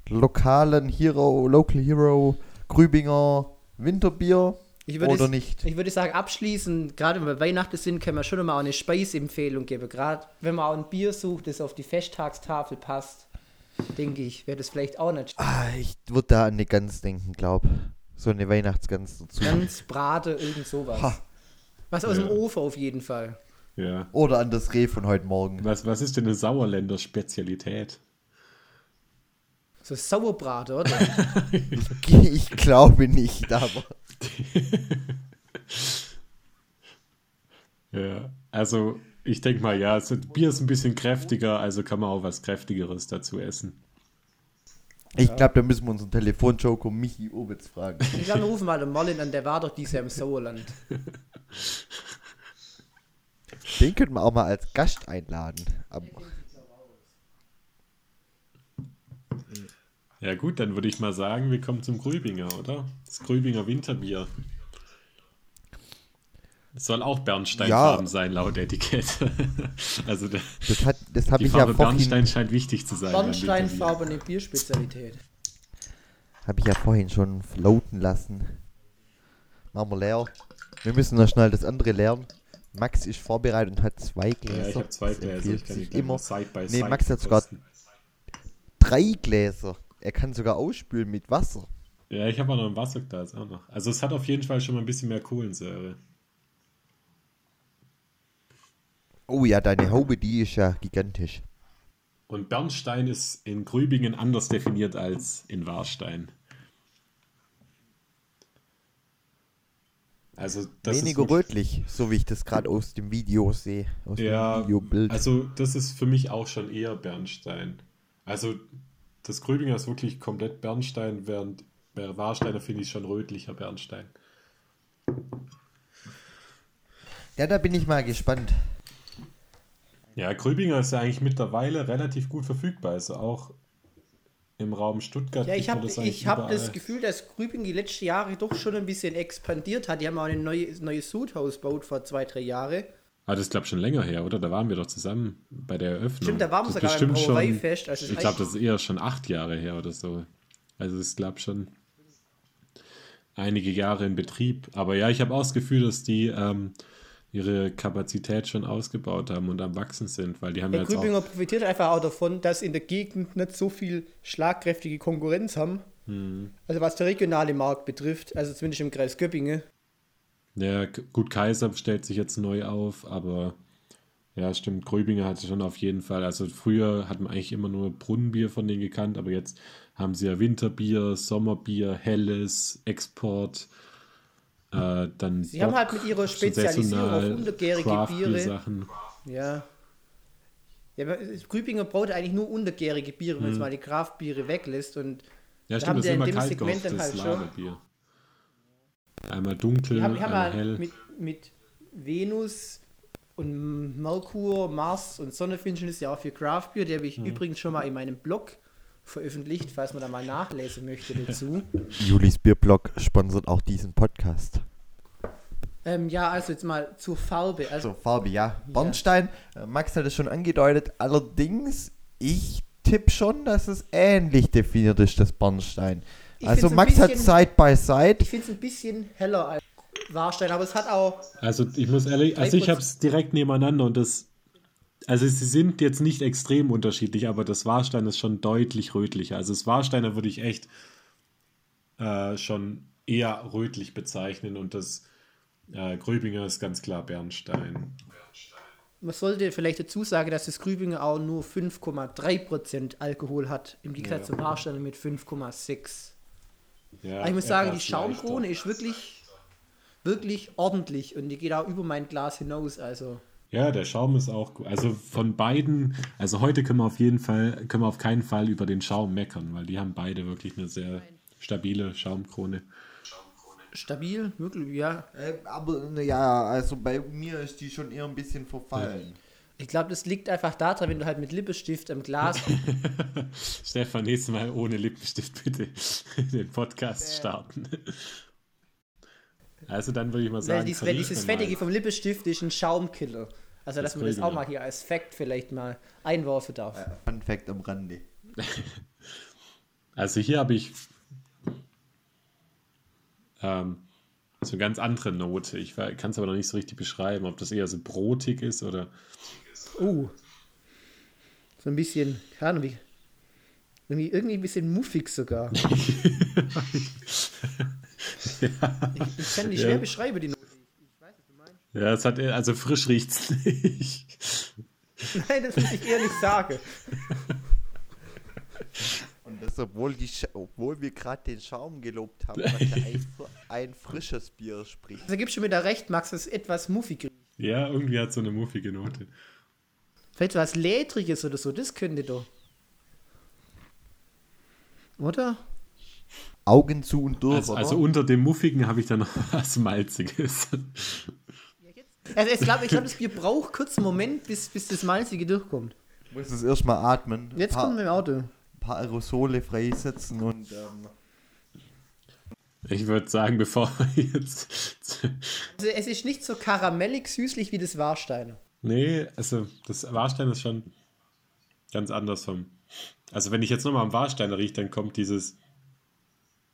lokalen 0.09 0.89
Hero, 0.89 1.47
Local 1.47 1.81
Hero 1.81 2.35
Grübinger 2.67 3.45
Winterbier 3.77 4.55
Ich 4.85 4.99
würde, 4.99 5.13
oder 5.13 5.27
nicht? 5.27 5.65
ich 5.65 5.75
würde 5.75 5.89
sagen, 5.89 6.13
abschließend, 6.13 6.95
gerade 6.95 7.19
wenn 7.19 7.27
wir 7.27 7.39
Weihnachten 7.39 7.77
sind, 7.77 7.99
können 7.99 8.17
wir 8.17 8.23
schon 8.23 8.45
mal 8.45 8.59
eine 8.59 8.73
Speisempfehlung 8.73 9.65
geben. 9.65 9.89
Gerade 9.89 10.27
wenn 10.41 10.55
man 10.55 10.65
auch 10.65 10.77
ein 10.77 10.89
Bier 10.89 11.13
sucht, 11.13 11.47
das 11.47 11.59
auf 11.61 11.73
die 11.73 11.83
Festtagstafel 11.83 12.77
passt, 12.77 13.27
denke 13.97 14.21
ich, 14.23 14.47
wäre 14.47 14.57
das 14.57 14.69
vielleicht 14.69 14.99
auch 14.99 15.11
nicht 15.11 15.33
Ah, 15.37 15.67
ich 15.79 15.95
würde 16.09 16.27
da 16.29 16.45
an 16.45 16.53
eine 16.53 16.65
Gans 16.65 17.01
denken, 17.01 17.33
glaub. 17.33 17.63
So 18.15 18.29
eine 18.29 18.47
Weihnachtsgans 18.49 19.17
dazu. 19.19 19.43
ganz 19.43 19.81
Brate, 19.83 20.31
irgend 20.31 20.67
sowas. 20.67 21.01
Ha. 21.01 21.17
Was 21.89 22.05
aus 22.05 22.15
dem 22.17 22.27
Ja. 22.27 22.31
Ofen 22.33 22.61
auf 22.61 22.77
jeden 22.77 23.01
Fall. 23.01 23.37
Ja. 23.75 24.07
Oder 24.11 24.39
an 24.39 24.51
das 24.51 24.73
Reh 24.73 24.87
von 24.87 25.05
heute 25.07 25.25
Morgen. 25.25 25.63
Was, 25.63 25.85
was 25.85 26.01
ist 26.01 26.17
denn 26.17 26.25
eine 26.25 26.35
Sauerländer 26.35 26.97
Spezialität? 26.97 27.99
So 29.81 29.95
Sauerbraten, 29.95 30.75
oder? 30.75 30.91
Ich 32.07 32.49
glaube 32.51 33.07
nicht, 33.07 33.51
aber. 33.51 33.83
Ja, 37.91 38.29
also 38.51 38.99
ich 39.23 39.41
denke 39.41 39.61
mal, 39.61 39.79
ja, 39.79 39.99
so, 39.99 40.17
Bier 40.17 40.49
ist 40.49 40.61
ein 40.61 40.67
bisschen 40.67 40.95
kräftiger, 40.95 41.59
also 41.59 41.83
kann 41.83 41.99
man 41.99 42.09
auch 42.09 42.23
was 42.23 42.41
Kräftigeres 42.41 43.07
dazu 43.07 43.39
essen. 43.39 43.73
Ich 45.17 45.35
glaube, 45.35 45.55
da 45.55 45.61
müssen 45.61 45.85
wir 45.85 45.91
unseren 45.91 46.11
Telefonjoker 46.11 46.89
Michi 46.89 47.29
Obitz 47.31 47.67
fragen. 47.67 47.99
Ich 48.17 48.23
glaube, 48.23 48.41
wir 48.41 48.47
rufen 48.47 48.65
mal 48.65 48.79
den 48.79 48.91
Mollin 48.91 49.19
an, 49.19 49.31
der 49.31 49.43
war 49.43 49.59
doch 49.59 49.75
dieses 49.75 49.93
Jahr 49.93 50.03
im 50.03 50.09
Sauerland. 50.09 50.63
Den 53.79 53.95
könnten 53.95 54.13
wir 54.13 54.21
auch 54.21 54.33
mal 54.33 54.45
als 54.45 54.71
Gast 54.73 55.09
einladen. 55.09 55.65
Ja 60.19 60.35
gut, 60.35 60.59
dann 60.59 60.75
würde 60.75 60.87
ich 60.87 60.99
mal 60.99 61.13
sagen, 61.13 61.49
wir 61.49 61.59
kommen 61.59 61.81
zum 61.81 61.97
Grübinger, 61.97 62.47
oder? 62.59 62.85
Das 63.05 63.19
Grübinger 63.19 63.65
Winterbier. 63.65 64.27
Es 66.73 66.85
soll 66.85 67.03
auch 67.03 67.19
Bernsteinfarben 67.19 68.05
Ja. 68.05 68.09
sein, 68.09 68.31
laut 68.31 68.57
Etikett. 68.57 69.05
also 70.07 70.27
der, 70.29 70.39
das, 70.67 70.85
hat- 70.85 70.97
das 71.11 71.27
habe 71.29 71.39
die 71.39 71.45
ich 71.47 71.51
ja 71.53 71.59
Farbe 71.59 71.73
vorhin, 71.73 71.97
Bernstein 71.97 72.27
scheint 72.27 72.51
wichtig 72.51 72.87
zu 72.87 72.95
sein. 72.95 73.11
Bernsteinfarbene 73.11 74.17
Bierspezialität. 74.19 75.17
hab 76.47 76.57
ich 76.59 76.65
ja 76.65 76.73
vorhin 76.73 77.09
schon 77.09 77.41
floaten 77.43 77.99
lassen. 77.99 78.47
Machen 79.73 79.91
wir 79.91 79.97
leer. 79.97 80.25
Wir 80.83 80.93
müssen 80.93 81.17
noch 81.17 81.27
schnell 81.27 81.49
das 81.49 81.65
andere 81.65 81.91
lernen. 81.91 82.25
Max 82.73 83.05
ist 83.05 83.19
vorbereitet 83.19 83.75
und 83.77 83.83
hat 83.83 83.99
zwei 83.99 84.29
Gläser. 84.31 84.61
Ja, 84.61 84.67
ich 84.69 84.75
habe 84.75 84.89
zwei 84.89 85.13
Gläser. 85.13 85.53
Ich 85.53 85.65
kann 85.65 85.75
sich 85.75 85.89
die 85.89 85.97
immer. 85.99 86.17
Side 86.17 86.47
by 86.53 86.59
Nee, 86.61 86.67
Side 86.67 86.89
Max 86.89 87.09
hat 87.09 87.19
sogar 87.19 87.41
kosten. 87.41 87.61
drei 88.79 89.11
Gläser. 89.21 89.75
Er 89.99 90.13
kann 90.13 90.33
sogar 90.33 90.55
ausspülen 90.55 91.11
mit 91.11 91.29
Wasser. 91.29 91.67
Ja, 92.09 92.27
ich 92.27 92.39
habe 92.39 92.51
auch 92.53 92.57
noch 92.57 92.67
ein 92.67 92.75
Wasserglas 92.77 93.35
auch 93.35 93.47
noch. 93.47 93.67
Also 93.69 93.89
es 93.91 94.01
hat 94.01 94.13
auf 94.13 94.25
jeden 94.25 94.43
Fall 94.43 94.61
schon 94.61 94.75
mal 94.75 94.81
ein 94.81 94.85
bisschen 94.85 95.09
mehr 95.09 95.19
Kohlensäure. 95.21 95.95
Oh 99.31 99.45
ja, 99.45 99.61
deine 99.61 99.89
Haube, 99.91 100.17
die 100.17 100.41
ist 100.41 100.55
ja 100.57 100.71
gigantisch. 100.81 101.41
Und 102.27 102.49
Bernstein 102.49 103.07
ist 103.07 103.45
in 103.45 103.65
Grübingen 103.65 104.15
anders 104.15 104.47
definiert 104.49 104.95
als 104.95 105.43
in 105.47 105.65
Warstein. 105.67 106.31
Also 110.35 110.65
das 110.83 110.97
Weniger 110.97 111.29
rötlich, 111.29 111.83
so 111.87 112.09
wie 112.09 112.15
ich 112.15 112.25
das 112.25 112.45
gerade 112.45 112.69
aus 112.69 112.93
dem 112.93 113.11
Video 113.11 113.53
sehe. 113.53 113.85
Aus 114.05 114.19
Ja, 114.19 114.57
dem 114.59 114.63
Videobild. 114.63 115.11
also 115.11 115.43
das 115.55 115.75
ist 115.75 115.91
für 115.91 116.05
mich 116.05 116.29
auch 116.31 116.47
schon 116.47 116.71
eher 116.71 116.95
Bernstein. 116.95 117.81
Also 118.25 118.55
das 119.23 119.41
Grübinger 119.41 119.75
ist 119.75 119.87
wirklich 119.87 120.19
komplett 120.19 120.61
Bernstein, 120.61 121.27
während 121.27 121.63
Bei 121.93 122.15
Warsteiner 122.17 122.61
finde 122.61 122.81
ich 122.83 122.89
schon 122.89 123.05
rötlicher 123.05 123.53
Bernstein. 123.53 124.09
Ja, 127.37 127.47
da 127.47 127.57
bin 127.57 127.73
ich 127.73 127.87
mal 127.87 128.03
gespannt. 128.03 128.53
Ja, 130.15 130.33
Gröbinger 130.33 130.79
ist 130.79 130.91
ja 130.91 130.99
eigentlich 130.99 131.21
mittlerweile 131.21 131.87
relativ 131.87 132.29
gut 132.29 132.45
verfügbar. 132.45 132.93
Also 132.93 133.15
auch 133.15 133.53
im 134.57 134.73
Raum 134.73 135.01
Stuttgart. 135.01 135.47
Ja, 135.47 135.55
ich 135.55 135.69
habe 135.69 135.81
das 135.81 135.97
ich 135.97 136.27
hab 136.27 136.49
das. 136.49 136.71
Gefühl, 136.71 137.01
dass 137.01 137.27
Grübing 137.27 137.63
die 137.63 137.73
letzten 137.73 138.05
Jahre 138.05 138.35
doch 138.37 138.55
schon 138.55 138.75
ein 138.75 138.85
bisschen 138.85 139.15
expandiert 139.15 139.89
hat. 139.89 140.01
Die 140.01 140.07
haben 140.07 140.17
auch 140.17 140.23
ein 140.23 140.43
neues, 140.43 140.81
neues 140.81 141.09
Sudhaus 141.09 141.59
gebaut 141.61 141.85
vor 141.85 142.03
zwei, 142.03 142.25
drei 142.25 142.41
Jahren. 142.41 142.83
Ah, 143.25 143.35
das 143.35 143.41
ist, 143.41 143.51
glaube 143.51 143.65
ich, 143.65 143.69
schon 143.69 143.79
länger 143.79 144.03
her, 144.03 144.25
oder? 144.25 144.39
Da 144.39 144.51
waren 144.51 144.69
wir 144.69 144.75
doch 144.75 144.87
zusammen 144.87 145.45
bei 145.49 145.77
der 145.77 145.91
Eröffnung. 145.91 146.23
Stimmt, 146.23 146.41
da 146.41 146.51
waren 146.51 146.65
wir 146.65 146.73
sogar 146.73 146.91
bestimmt 146.91 147.19
schon-. 147.19 147.37
Also 147.37 148.05
Ich 148.05 148.17
glaube, 148.17 148.37
das 148.39 148.49
ist 148.49 148.55
eher 148.55 148.77
schon 148.77 148.99
acht 148.99 149.29
Jahre 149.29 149.57
her 149.57 149.77
oder 149.77 149.91
so. 149.91 150.25
Also 150.77 150.95
es 150.97 151.07
ist, 151.07 151.17
glaube 151.17 151.37
ich, 151.37 151.43
schon 151.43 151.69
einige 153.35 153.69
Jahre 153.69 154.05
in 154.05 154.15
Betrieb. 154.15 154.69
Aber 154.73 154.95
ja, 154.95 155.09
ich 155.09 155.21
habe 155.21 155.33
auch 155.33 155.41
das 155.41 155.53
Gefühl, 155.53 155.83
dass 155.83 156.03
die 156.03 156.27
ähm, 156.27 156.73
ihre 157.31 157.71
Kapazität 157.71 158.47
schon 158.47 158.65
ausgebaut 158.65 159.29
haben 159.29 159.49
und 159.49 159.61
am 159.61 159.75
Wachsen 159.75 160.07
sind, 160.07 160.41
weil 160.41 160.53
die 160.53 160.63
haben 160.63 160.71
Der 160.71 160.81
ja 160.81 160.87
jetzt 160.87 160.95
auch 160.95 161.01
Grübinger 161.01 161.21
profitiert 161.21 161.63
einfach 161.63 161.91
auch 161.91 162.01
davon, 162.01 162.41
dass 162.41 162.61
in 162.61 162.73
der 162.73 162.81
Gegend 162.81 163.35
nicht 163.35 163.55
so 163.55 163.69
viel 163.69 164.05
schlagkräftige 164.21 164.97
Konkurrenz 164.97 165.55
haben. 165.55 165.79
Hm. 166.07 166.51
Also 166.67 166.81
was 166.81 166.95
der 166.95 167.07
regionale 167.07 167.53
Markt 167.53 167.85
betrifft, 167.85 168.35
also 168.35 168.53
zumindest 168.53 168.81
im 168.81 168.91
Kreis 168.91 169.17
Göppingen. 169.17 169.63
Ja, 170.55 170.85
gut, 171.13 171.29
Kaiser 171.29 171.71
stellt 171.73 172.03
sich 172.05 172.17
jetzt 172.17 172.37
neu 172.37 172.65
auf, 172.65 173.09
aber 173.09 173.53
ja, 174.35 174.53
stimmt, 174.53 174.85
Gröbinger 174.85 175.25
hatte 175.25 175.47
schon 175.47 175.61
auf 175.61 175.77
jeden 175.77 176.01
Fall. 176.01 176.25
Also 176.25 176.47
früher 176.47 177.07
hat 177.07 177.21
man 177.21 177.31
eigentlich 177.31 177.53
immer 177.53 177.69
nur 177.69 177.91
Brunnenbier 177.91 178.49
von 178.49 178.67
denen 178.67 178.81
gekannt, 178.81 179.17
aber 179.17 179.31
jetzt 179.31 179.59
haben 179.95 180.15
sie 180.15 180.27
ja 180.27 180.39
Winterbier, 180.39 181.15
Sommerbier, 181.15 181.93
Helles, 181.93 182.81
Export, 182.85 183.69
äh, 184.71 185.07
dann 185.17 185.43
Sie 185.43 185.61
haben 185.63 185.75
halt 185.75 185.93
mit 185.93 186.03
ihrer 186.05 186.27
Spezialisierung 186.27 187.09
auf 187.47 187.57
Biere. 187.57 187.81
Craft-Bier-Sachen. 187.83 188.85
Ja. 189.25 189.63
Ja, 190.97 191.15
Grübinger 191.47 191.85
braut 191.85 192.11
eigentlich 192.11 192.33
nur 192.33 192.49
untergärige 192.49 193.11
Biere, 193.13 193.37
wenn 193.37 193.43
man 193.43 193.51
jetzt 193.51 193.59
mal 193.59 193.71
die 193.71 193.77
Kraftbiere 193.77 194.47
weglässt. 194.47 194.97
Und 194.97 195.23
Ja, 195.67 195.79
Da 195.79 195.87
haben 195.87 196.01
stimmt, 196.01 196.19
das 196.25 196.25
die 196.25 196.31
ist 196.31 196.51
in 196.51 196.57
dem 196.57 196.69
Segment 196.69 196.85
dann 196.85 196.99
halt 196.99 197.17
schon. 197.17 197.77
Einmal 199.29 199.55
dunkel, 199.55 199.97
die 199.97 200.03
haben, 200.03 200.15
die 200.15 200.19
haben 200.21 200.25
einmal 200.33 200.43
halt 200.43 200.53
hell. 200.55 200.77
mit, 200.77 200.91
mit 201.19 201.51
Venus 201.91 202.81
und 203.35 204.01
Merkur, 204.01 204.69
Mars 204.69 205.19
und 205.19 205.33
Sonne 205.33 205.57
Finsternis 205.57 205.99
ja 205.99 206.13
auch 206.13 206.19
für 206.19 206.31
Craftbier. 206.31 206.85
Die 206.85 206.93
habe 206.93 207.03
Mhm. 207.03 207.09
ich 207.09 207.17
übrigens 207.19 207.59
schon 207.59 207.73
mal 207.73 207.81
in 207.81 207.93
meinem 207.93 208.15
Blog 208.17 208.51
veröffentlicht, 209.03 209.69
falls 209.71 209.93
man 209.93 210.01
da 210.01 210.07
mal 210.07 210.25
nachlesen 210.25 210.85
möchte 210.85 211.13
dazu. 211.15 211.63
Julis 211.99 212.37
Bierblog 212.37 212.91
sponsert 212.97 213.47
auch 213.47 213.61
diesen 213.61 213.93
Podcast. 213.93 214.61
ähm, 215.83 216.09
ja, 216.09 216.29
also 216.29 216.51
jetzt 216.51 216.63
mal 216.63 216.95
zur 216.97 217.17
Farbe. 217.17 217.67
Also 217.71 217.89
So, 217.89 217.95
Farbe, 217.95 218.29
ja. 218.29 218.61
Bernstein, 218.67 219.29
äh, 219.55 219.65
Max 219.65 219.95
hat 219.95 220.05
es 220.05 220.13
schon 220.13 220.27
angedeutet. 220.27 220.91
Allerdings, 220.99 221.91
ich 222.19 222.61
tippe 222.83 223.09
schon, 223.11 223.45
dass 223.45 223.67
es 223.67 223.85
ähnlich 223.91 224.51
definiert 224.51 224.99
ist, 224.99 225.19
das 225.19 225.31
Bernstein. 225.31 226.03
Ich 226.39 226.47
also 226.47 226.69
Max 226.69 226.99
hat 226.99 227.11
bisschen- 227.11 227.25
Side 227.37 227.51
by 227.57 227.75
Side. 227.75 228.17
ich 228.21 228.29
finde 228.29 228.45
es 228.45 228.51
ein 228.51 228.57
bisschen 228.59 229.09
heller 229.15 229.47
als 229.49 229.63
Warstein, 230.09 230.51
aber 230.51 230.63
es 230.63 230.73
hat 230.75 230.87
auch 230.89 231.19
Also 231.41 231.65
ich 231.75 231.87
muss 231.87 232.05
ehrlich, 232.05 232.37
also 232.37 232.57
ich 232.57 232.63
3%. 232.65 232.69
habe 232.69 232.79
es 232.81 232.97
direkt 232.99 233.33
nebeneinander 233.33 233.85
und 233.85 233.97
das, 233.97 234.25
also 235.07 235.27
sie 235.27 235.45
sind 235.45 235.81
jetzt 235.81 235.99
nicht 235.99 236.21
extrem 236.21 236.71
unterschiedlich, 236.71 237.27
aber 237.27 237.43
das 237.43 237.65
Warstein 237.65 238.05
ist 238.07 238.19
schon 238.19 238.41
deutlich 238.41 238.93
rötlicher. 238.93 239.37
Also 239.37 239.53
das 239.53 239.65
Warsteiner 239.65 240.15
würde 240.15 240.27
ich 240.27 240.39
echt 240.39 240.67
äh, 241.97 242.37
schon 242.37 242.85
eher 243.05 243.51
rötlich 243.53 243.93
bezeichnen 243.93 244.57
und 244.57 244.73
das 244.73 245.03
äh, 245.71 245.97
Gröbinger 245.97 246.45
ist 246.45 246.59
ganz 246.59 246.81
klar 246.81 247.05
Bernstein. 247.05 247.93
Man 249.03 249.13
sollte 249.15 249.51
vielleicht 249.51 249.79
dazu 249.79 250.03
sagen, 250.03 250.29
dass 250.29 250.45
das 250.45 250.59
Grübinger 250.59 251.01
auch 251.01 251.17
nur 251.17 251.43
5,3% 251.43 252.97
Alkohol 252.99 253.49
hat, 253.49 253.77
im 253.81 253.93
Gegensatz 253.93 254.27
zum 254.27 254.37
Warsteiner 254.37 254.79
mit 254.79 254.95
5,6%. 254.95 256.11
Ja, 257.01 257.25
ich 257.25 257.33
muss 257.33 257.47
sagen, 257.47 257.71
die 257.73 257.79
Schaumkrone 257.79 258.47
leichter. 258.47 258.51
ist 258.51 258.65
wirklich, 258.67 259.23
wirklich 260.03 260.51
ordentlich 260.57 261.15
und 261.15 261.29
die 261.29 261.37
geht 261.37 261.53
auch 261.53 261.67
über 261.67 261.83
mein 261.83 262.07
Glas 262.07 262.37
hinaus. 262.37 262.77
Also 262.77 263.19
Ja, 263.51 263.71
der 263.71 263.83
Schaum 263.83 264.15
ist 264.15 264.29
auch 264.29 264.53
gut. 264.53 264.67
Also 264.67 264.91
von 264.91 265.35
beiden, 265.35 265.95
also 266.17 266.39
heute 266.39 266.63
können 266.63 266.79
wir 266.79 266.85
auf 266.85 266.99
jeden 266.99 267.19
Fall, 267.19 267.65
können 267.67 267.83
wir 267.83 267.87
auf 267.87 267.97
keinen 267.97 268.21
Fall 268.21 268.47
über 268.47 268.65
den 268.65 268.81
Schaum 268.81 269.13
meckern, 269.13 269.53
weil 269.53 269.65
die 269.65 269.77
haben 269.77 269.93
beide 269.93 270.25
wirklich 270.25 270.57
eine 270.57 270.69
sehr 270.69 271.01
stabile 271.37 271.93
Schaumkrone. 271.93 272.63
stabil, 273.73 274.31
wirklich, 274.37 274.73
ja. 274.75 275.05
Äh, 275.13 275.33
aber 275.43 275.89
na 275.91 276.01
ja, 276.01 276.43
also 276.45 276.77
bei 276.77 276.99
mir 276.99 277.41
ist 277.41 277.59
die 277.59 277.69
schon 277.69 277.91
eher 277.91 278.05
ein 278.05 278.15
bisschen 278.15 278.45
verfallen. 278.45 279.13
Ich 279.57 279.67
glaube, 279.67 279.89
das 279.89 280.05
liegt 280.05 280.29
einfach 280.29 280.55
daran, 280.55 280.89
wenn 280.89 280.99
du 280.99 281.05
halt 281.05 281.19
mit 281.19 281.33
Lippenstift 281.33 281.91
am 281.91 282.03
Glas. 282.03 282.39
Stefan, 283.63 284.05
nächstes 284.05 284.33
Mal 284.33 284.49
ohne 284.49 284.77
Lippenstift 284.77 285.43
bitte 285.43 285.67
den 286.31 286.49
Podcast 286.49 287.17
starten. 287.17 287.67
Also 289.67 289.91
dann 289.91 290.11
würde 290.13 290.25
ich 290.25 290.31
mal 290.31 290.41
sagen, 290.41 290.73
verriechen 290.73 290.97
dieses. 290.97 291.25
Fettige 291.25 291.55
vom 291.57 291.69
Lippenstift 291.69 292.25
ist 292.27 292.41
ein 292.41 292.49
Schaumkiller. 292.49 293.29
Also, 293.65 293.81
dass 293.81 293.93
Das 293.93 294.01
man 294.01 294.07
das 294.09 294.19
auch 294.19 294.33
mal 294.33 294.45
hier 294.47 294.61
als 294.61 294.81
Fact 294.81 295.13
vielleicht 295.13 295.51
mal 295.51 295.77
einwerfen 296.03 296.55
darf. 296.55 296.83
Fun 297.05 297.21
Fact 297.21 297.49
am 297.49 297.61
Rande. 297.61 298.01
Also 299.93 300.21
hier 300.21 300.39
habe 300.39 300.53
ich 300.53 300.71
ähm, 303.41 303.77
so 304.41 304.51
eine 304.53 304.57
ganz 304.57 304.79
andere 304.79 305.11
Note. 305.11 305.57
Ich 305.57 305.75
kann 305.75 306.11
es 306.11 306.17
aber 306.17 306.27
noch 306.27 306.33
nicht 306.33 306.47
so 306.47 306.55
richtig 306.55 306.77
beschreiben, 306.77 307.25
ob 307.25 307.35
das 307.37 307.51
eher 307.51 307.67
so 307.67 307.77
brotig 307.77 308.41
ist 308.41 308.63
oder 308.63 308.87
Uh. 309.79 310.09
So 311.63 311.69
ein 311.69 311.75
bisschen, 311.75 312.21
keine 312.39 312.49
Ahnung, 312.51 312.63
wie. 312.63 312.77
Irgendwie, 313.89 314.07
irgendwie 314.11 314.35
ein 314.35 314.41
bisschen 314.41 314.71
muffig 314.73 315.09
sogar. 315.09 315.51
Ich, 318.95 319.19
ich 319.19 319.35
kann 319.35 319.51
die 319.51 319.57
schwer 319.57 319.71
Ja. 319.71 319.77
beschreiben, 319.77 320.19
die 320.19 320.29
Note. 320.29 320.40
Ja, 321.73 321.93
es 321.93 322.05
hat 322.05 322.19
also 322.19 322.53
frisch 322.55 322.87
riecht's 322.87 323.29
nicht. 323.45 324.53
Nein, 325.27 325.43
das 325.43 325.55
muss 325.55 325.71
ich 325.71 325.85
ehrlich 325.87 326.11
sagen. 326.21 326.59
Und 329.23 329.41
das, 329.41 329.57
obwohl, 329.59 329.93
die, 329.93 330.09
obwohl 330.33 330.79
wir 330.81 330.91
gerade 330.91 331.23
den 331.25 331.39
Schaum 331.39 331.81
gelobt 331.81 332.27
haben, 332.27 332.41
dass 332.41 332.53
er 332.53 332.75
ein, 332.75 333.05
fr- 333.17 333.29
ein 333.49 333.73
frisches 333.73 334.29
Bier 334.29 334.65
spricht. 334.65 335.03
Also 335.03 335.15
gibst 335.17 335.35
du 335.37 335.41
mir 335.41 335.49
da 335.49 335.59
recht, 335.59 335.89
Max, 335.89 336.09
das 336.11 336.27
ist 336.27 336.33
etwas 336.33 336.69
muffig. 336.69 337.09
Ja, 337.37 337.67
irgendwie 337.69 337.97
hat 337.99 338.13
so 338.13 338.19
eine 338.19 338.31
muffige 338.31 338.71
Note. 338.71 339.07
Vielleicht 340.15 340.35
was 340.35 340.55
Lädriges 340.55 341.23
oder 341.25 341.37
so, 341.37 341.51
das 341.51 341.73
könnte 341.73 342.03
doch. 342.03 342.25
Oder? 344.99 345.37
Augen 346.45 346.83
zu 346.83 347.03
und 347.03 347.23
durch, 347.23 347.35
Also, 347.37 347.53
oder? 347.53 347.59
also 347.61 347.77
unter 347.77 348.03
dem 348.03 348.19
Muffigen 348.21 348.67
habe 348.67 348.79
ich 348.81 348.85
dann 348.87 348.99
noch 348.99 349.09
was 349.31 349.57
Malziges. 349.57 350.49
Also 352.15 352.33
ich 352.33 352.39
glaube, 352.39 352.65
ich 352.65 352.69
glaub, 352.69 352.83
das 352.83 352.95
Bier 352.95 353.09
braucht 353.09 353.53
kurz 353.53 353.77
einen 353.77 353.85
Moment, 353.85 354.23
bis, 354.23 354.49
bis 354.49 354.67
das 354.67 354.83
Malzige 354.83 355.25
durchkommt. 355.25 355.75
ich 356.05 356.13
muss 356.13 356.31
es 356.31 356.43
erstmal 356.43 356.77
atmen. 356.77 357.31
Jetzt 357.37 357.53
paar, 357.53 357.65
kommen 357.65 357.77
wir 357.77 357.83
im 357.83 357.89
Auto. 357.89 358.11
ein 358.11 358.29
paar 358.59 358.77
Aerosole 358.77 359.41
freisetzen 359.41 360.21
und 360.21 360.51
ähm, 360.51 360.87
Ich 362.69 362.87
würde 362.87 363.09
sagen, 363.09 363.37
bevor 363.37 363.71
wir 363.93 364.03
jetzt. 364.03 364.77
Also 365.57 365.71
es 365.73 365.87
ist 365.87 366.05
nicht 366.05 366.25
so 366.25 366.35
karamellig 366.35 367.07
süßlich 367.07 367.51
wie 367.51 367.57
das 367.57 367.77
Warsteiner. 367.77 368.37
Nee, 368.61 369.07
also 369.15 369.47
das 369.67 369.91
Warstein 369.91 370.29
ist 370.31 370.41
schon 370.41 370.63
ganz 371.71 371.89
anders 371.91 372.25
vom. 372.25 372.45
Also 373.11 373.31
wenn 373.31 373.41
ich 373.41 373.49
jetzt 373.49 373.63
nochmal 373.63 373.83
am 373.83 373.93
Warsteiner 373.93 374.37
rieche, 374.37 374.53
dann 374.53 374.71
kommt 374.71 374.97
dieses 374.97 375.37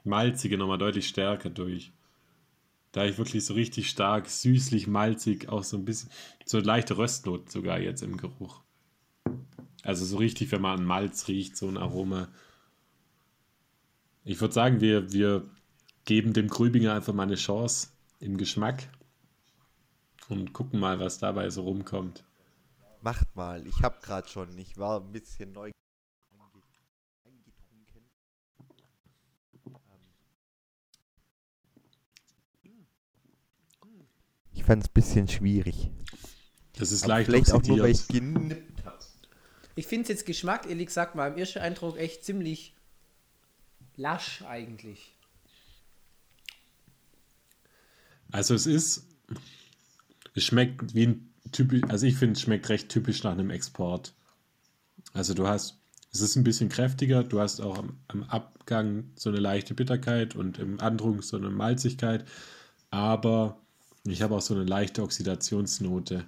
Malzige 0.04 0.58
nochmal 0.58 0.78
deutlich 0.78 1.08
stärker 1.08 1.50
durch. 1.50 1.92
Da 2.98 3.06
ich 3.06 3.20
wirklich 3.20 3.46
so 3.46 3.54
richtig 3.54 3.92
stark, 3.92 4.28
süßlich, 4.28 4.88
malzig, 4.88 5.50
auch 5.50 5.64
so 5.64 5.78
ein 5.78 5.86
bisschen, 5.86 6.10
so 6.44 6.58
leichte 6.58 6.98
Röstnoten 6.98 7.48
sogar 7.48 7.80
jetzt 7.80 8.02
im 8.02 8.18
Geruch. 8.18 8.64
Also 9.84 10.04
so 10.04 10.18
richtig, 10.18 10.52
wenn 10.52 10.64
man 10.64 10.80
an 10.80 10.86
Malz 10.88 11.28
riecht, 11.28 11.56
so 11.58 11.68
ein 11.68 11.78
Aroma. 11.78 12.28
Ich 14.24 14.42
würde 14.42 14.56
sagen, 14.56 14.82
wir, 14.82 15.14
wir 15.14 15.48
geben 16.06 16.34
dem 16.34 16.48
Grübinger 16.48 16.96
einfach 16.96 17.14
mal 17.14 17.22
eine 17.22 17.36
Chance 17.36 17.90
im 18.20 18.36
Geschmack 18.36 18.90
und 20.28 20.54
gucken 20.54 20.80
mal, 20.80 21.00
was 21.00 21.20
dabei 21.20 21.52
so 21.52 21.62
rumkommt. 21.62 22.24
macht 23.02 23.36
mal. 23.36 23.68
Ich 23.68 23.84
hab 23.84 24.02
gerade 24.02 24.28
schon, 24.28 24.58
ich 24.58 24.76
war 24.80 25.02
ein 25.02 25.12
bisschen 25.12 25.52
neu 25.52 25.70
fand 34.68 34.84
es 34.84 34.90
ein 34.90 34.94
bisschen 34.94 35.28
schwierig. 35.28 35.90
Das 36.74 36.92
ist 36.92 37.04
Aber 37.04 37.14
leicht 37.14 37.30
vielleicht 37.30 37.52
auch 37.52 37.64
nur, 37.64 37.80
weil 37.80 37.92
ich 37.92 38.08
genippt 38.08 38.86
habe. 38.86 38.98
Ich 39.76 39.88
finde 39.88 40.04
es 40.04 40.10
jetzt 40.10 40.26
Geschmack, 40.26 40.70
ehrlich 40.70 40.88
gesagt, 40.88 41.16
mal 41.16 41.32
im 41.32 41.38
ersten 41.38 41.60
Eindruck 41.60 41.98
echt 41.98 42.24
ziemlich 42.24 42.76
lasch 43.96 44.44
eigentlich. 44.44 45.14
Also 48.32 48.54
es 48.54 48.66
ist, 48.66 49.06
es 50.36 50.44
schmeckt 50.44 50.94
wie 50.94 51.08
ein 51.08 51.34
typisch, 51.52 51.84
also 51.88 52.06
ich 52.06 52.16
finde, 52.16 52.34
es 52.34 52.42
schmeckt 52.42 52.68
recht 52.70 52.90
typisch 52.90 53.24
nach 53.24 53.32
einem 53.32 53.50
Export. 53.50 54.14
Also 55.14 55.34
du 55.34 55.48
hast, 55.48 55.80
es 56.12 56.20
ist 56.20 56.36
ein 56.36 56.44
bisschen 56.44 56.68
kräftiger, 56.68 57.24
du 57.24 57.40
hast 57.40 57.62
auch 57.62 57.78
am, 57.78 57.98
am 58.10 58.24
Abgang 58.24 59.12
so 59.16 59.30
eine 59.30 59.40
leichte 59.40 59.74
Bitterkeit 59.74 60.36
und 60.36 60.60
im 60.60 60.82
Andrung 60.82 61.22
so 61.22 61.38
eine 61.38 61.50
Malzigkeit, 61.50 62.26
aber 62.92 63.62
ich 64.06 64.22
habe 64.22 64.36
auch 64.36 64.42
so 64.42 64.54
eine 64.54 64.64
leichte 64.64 65.04
Oxidationsnote. 65.04 66.26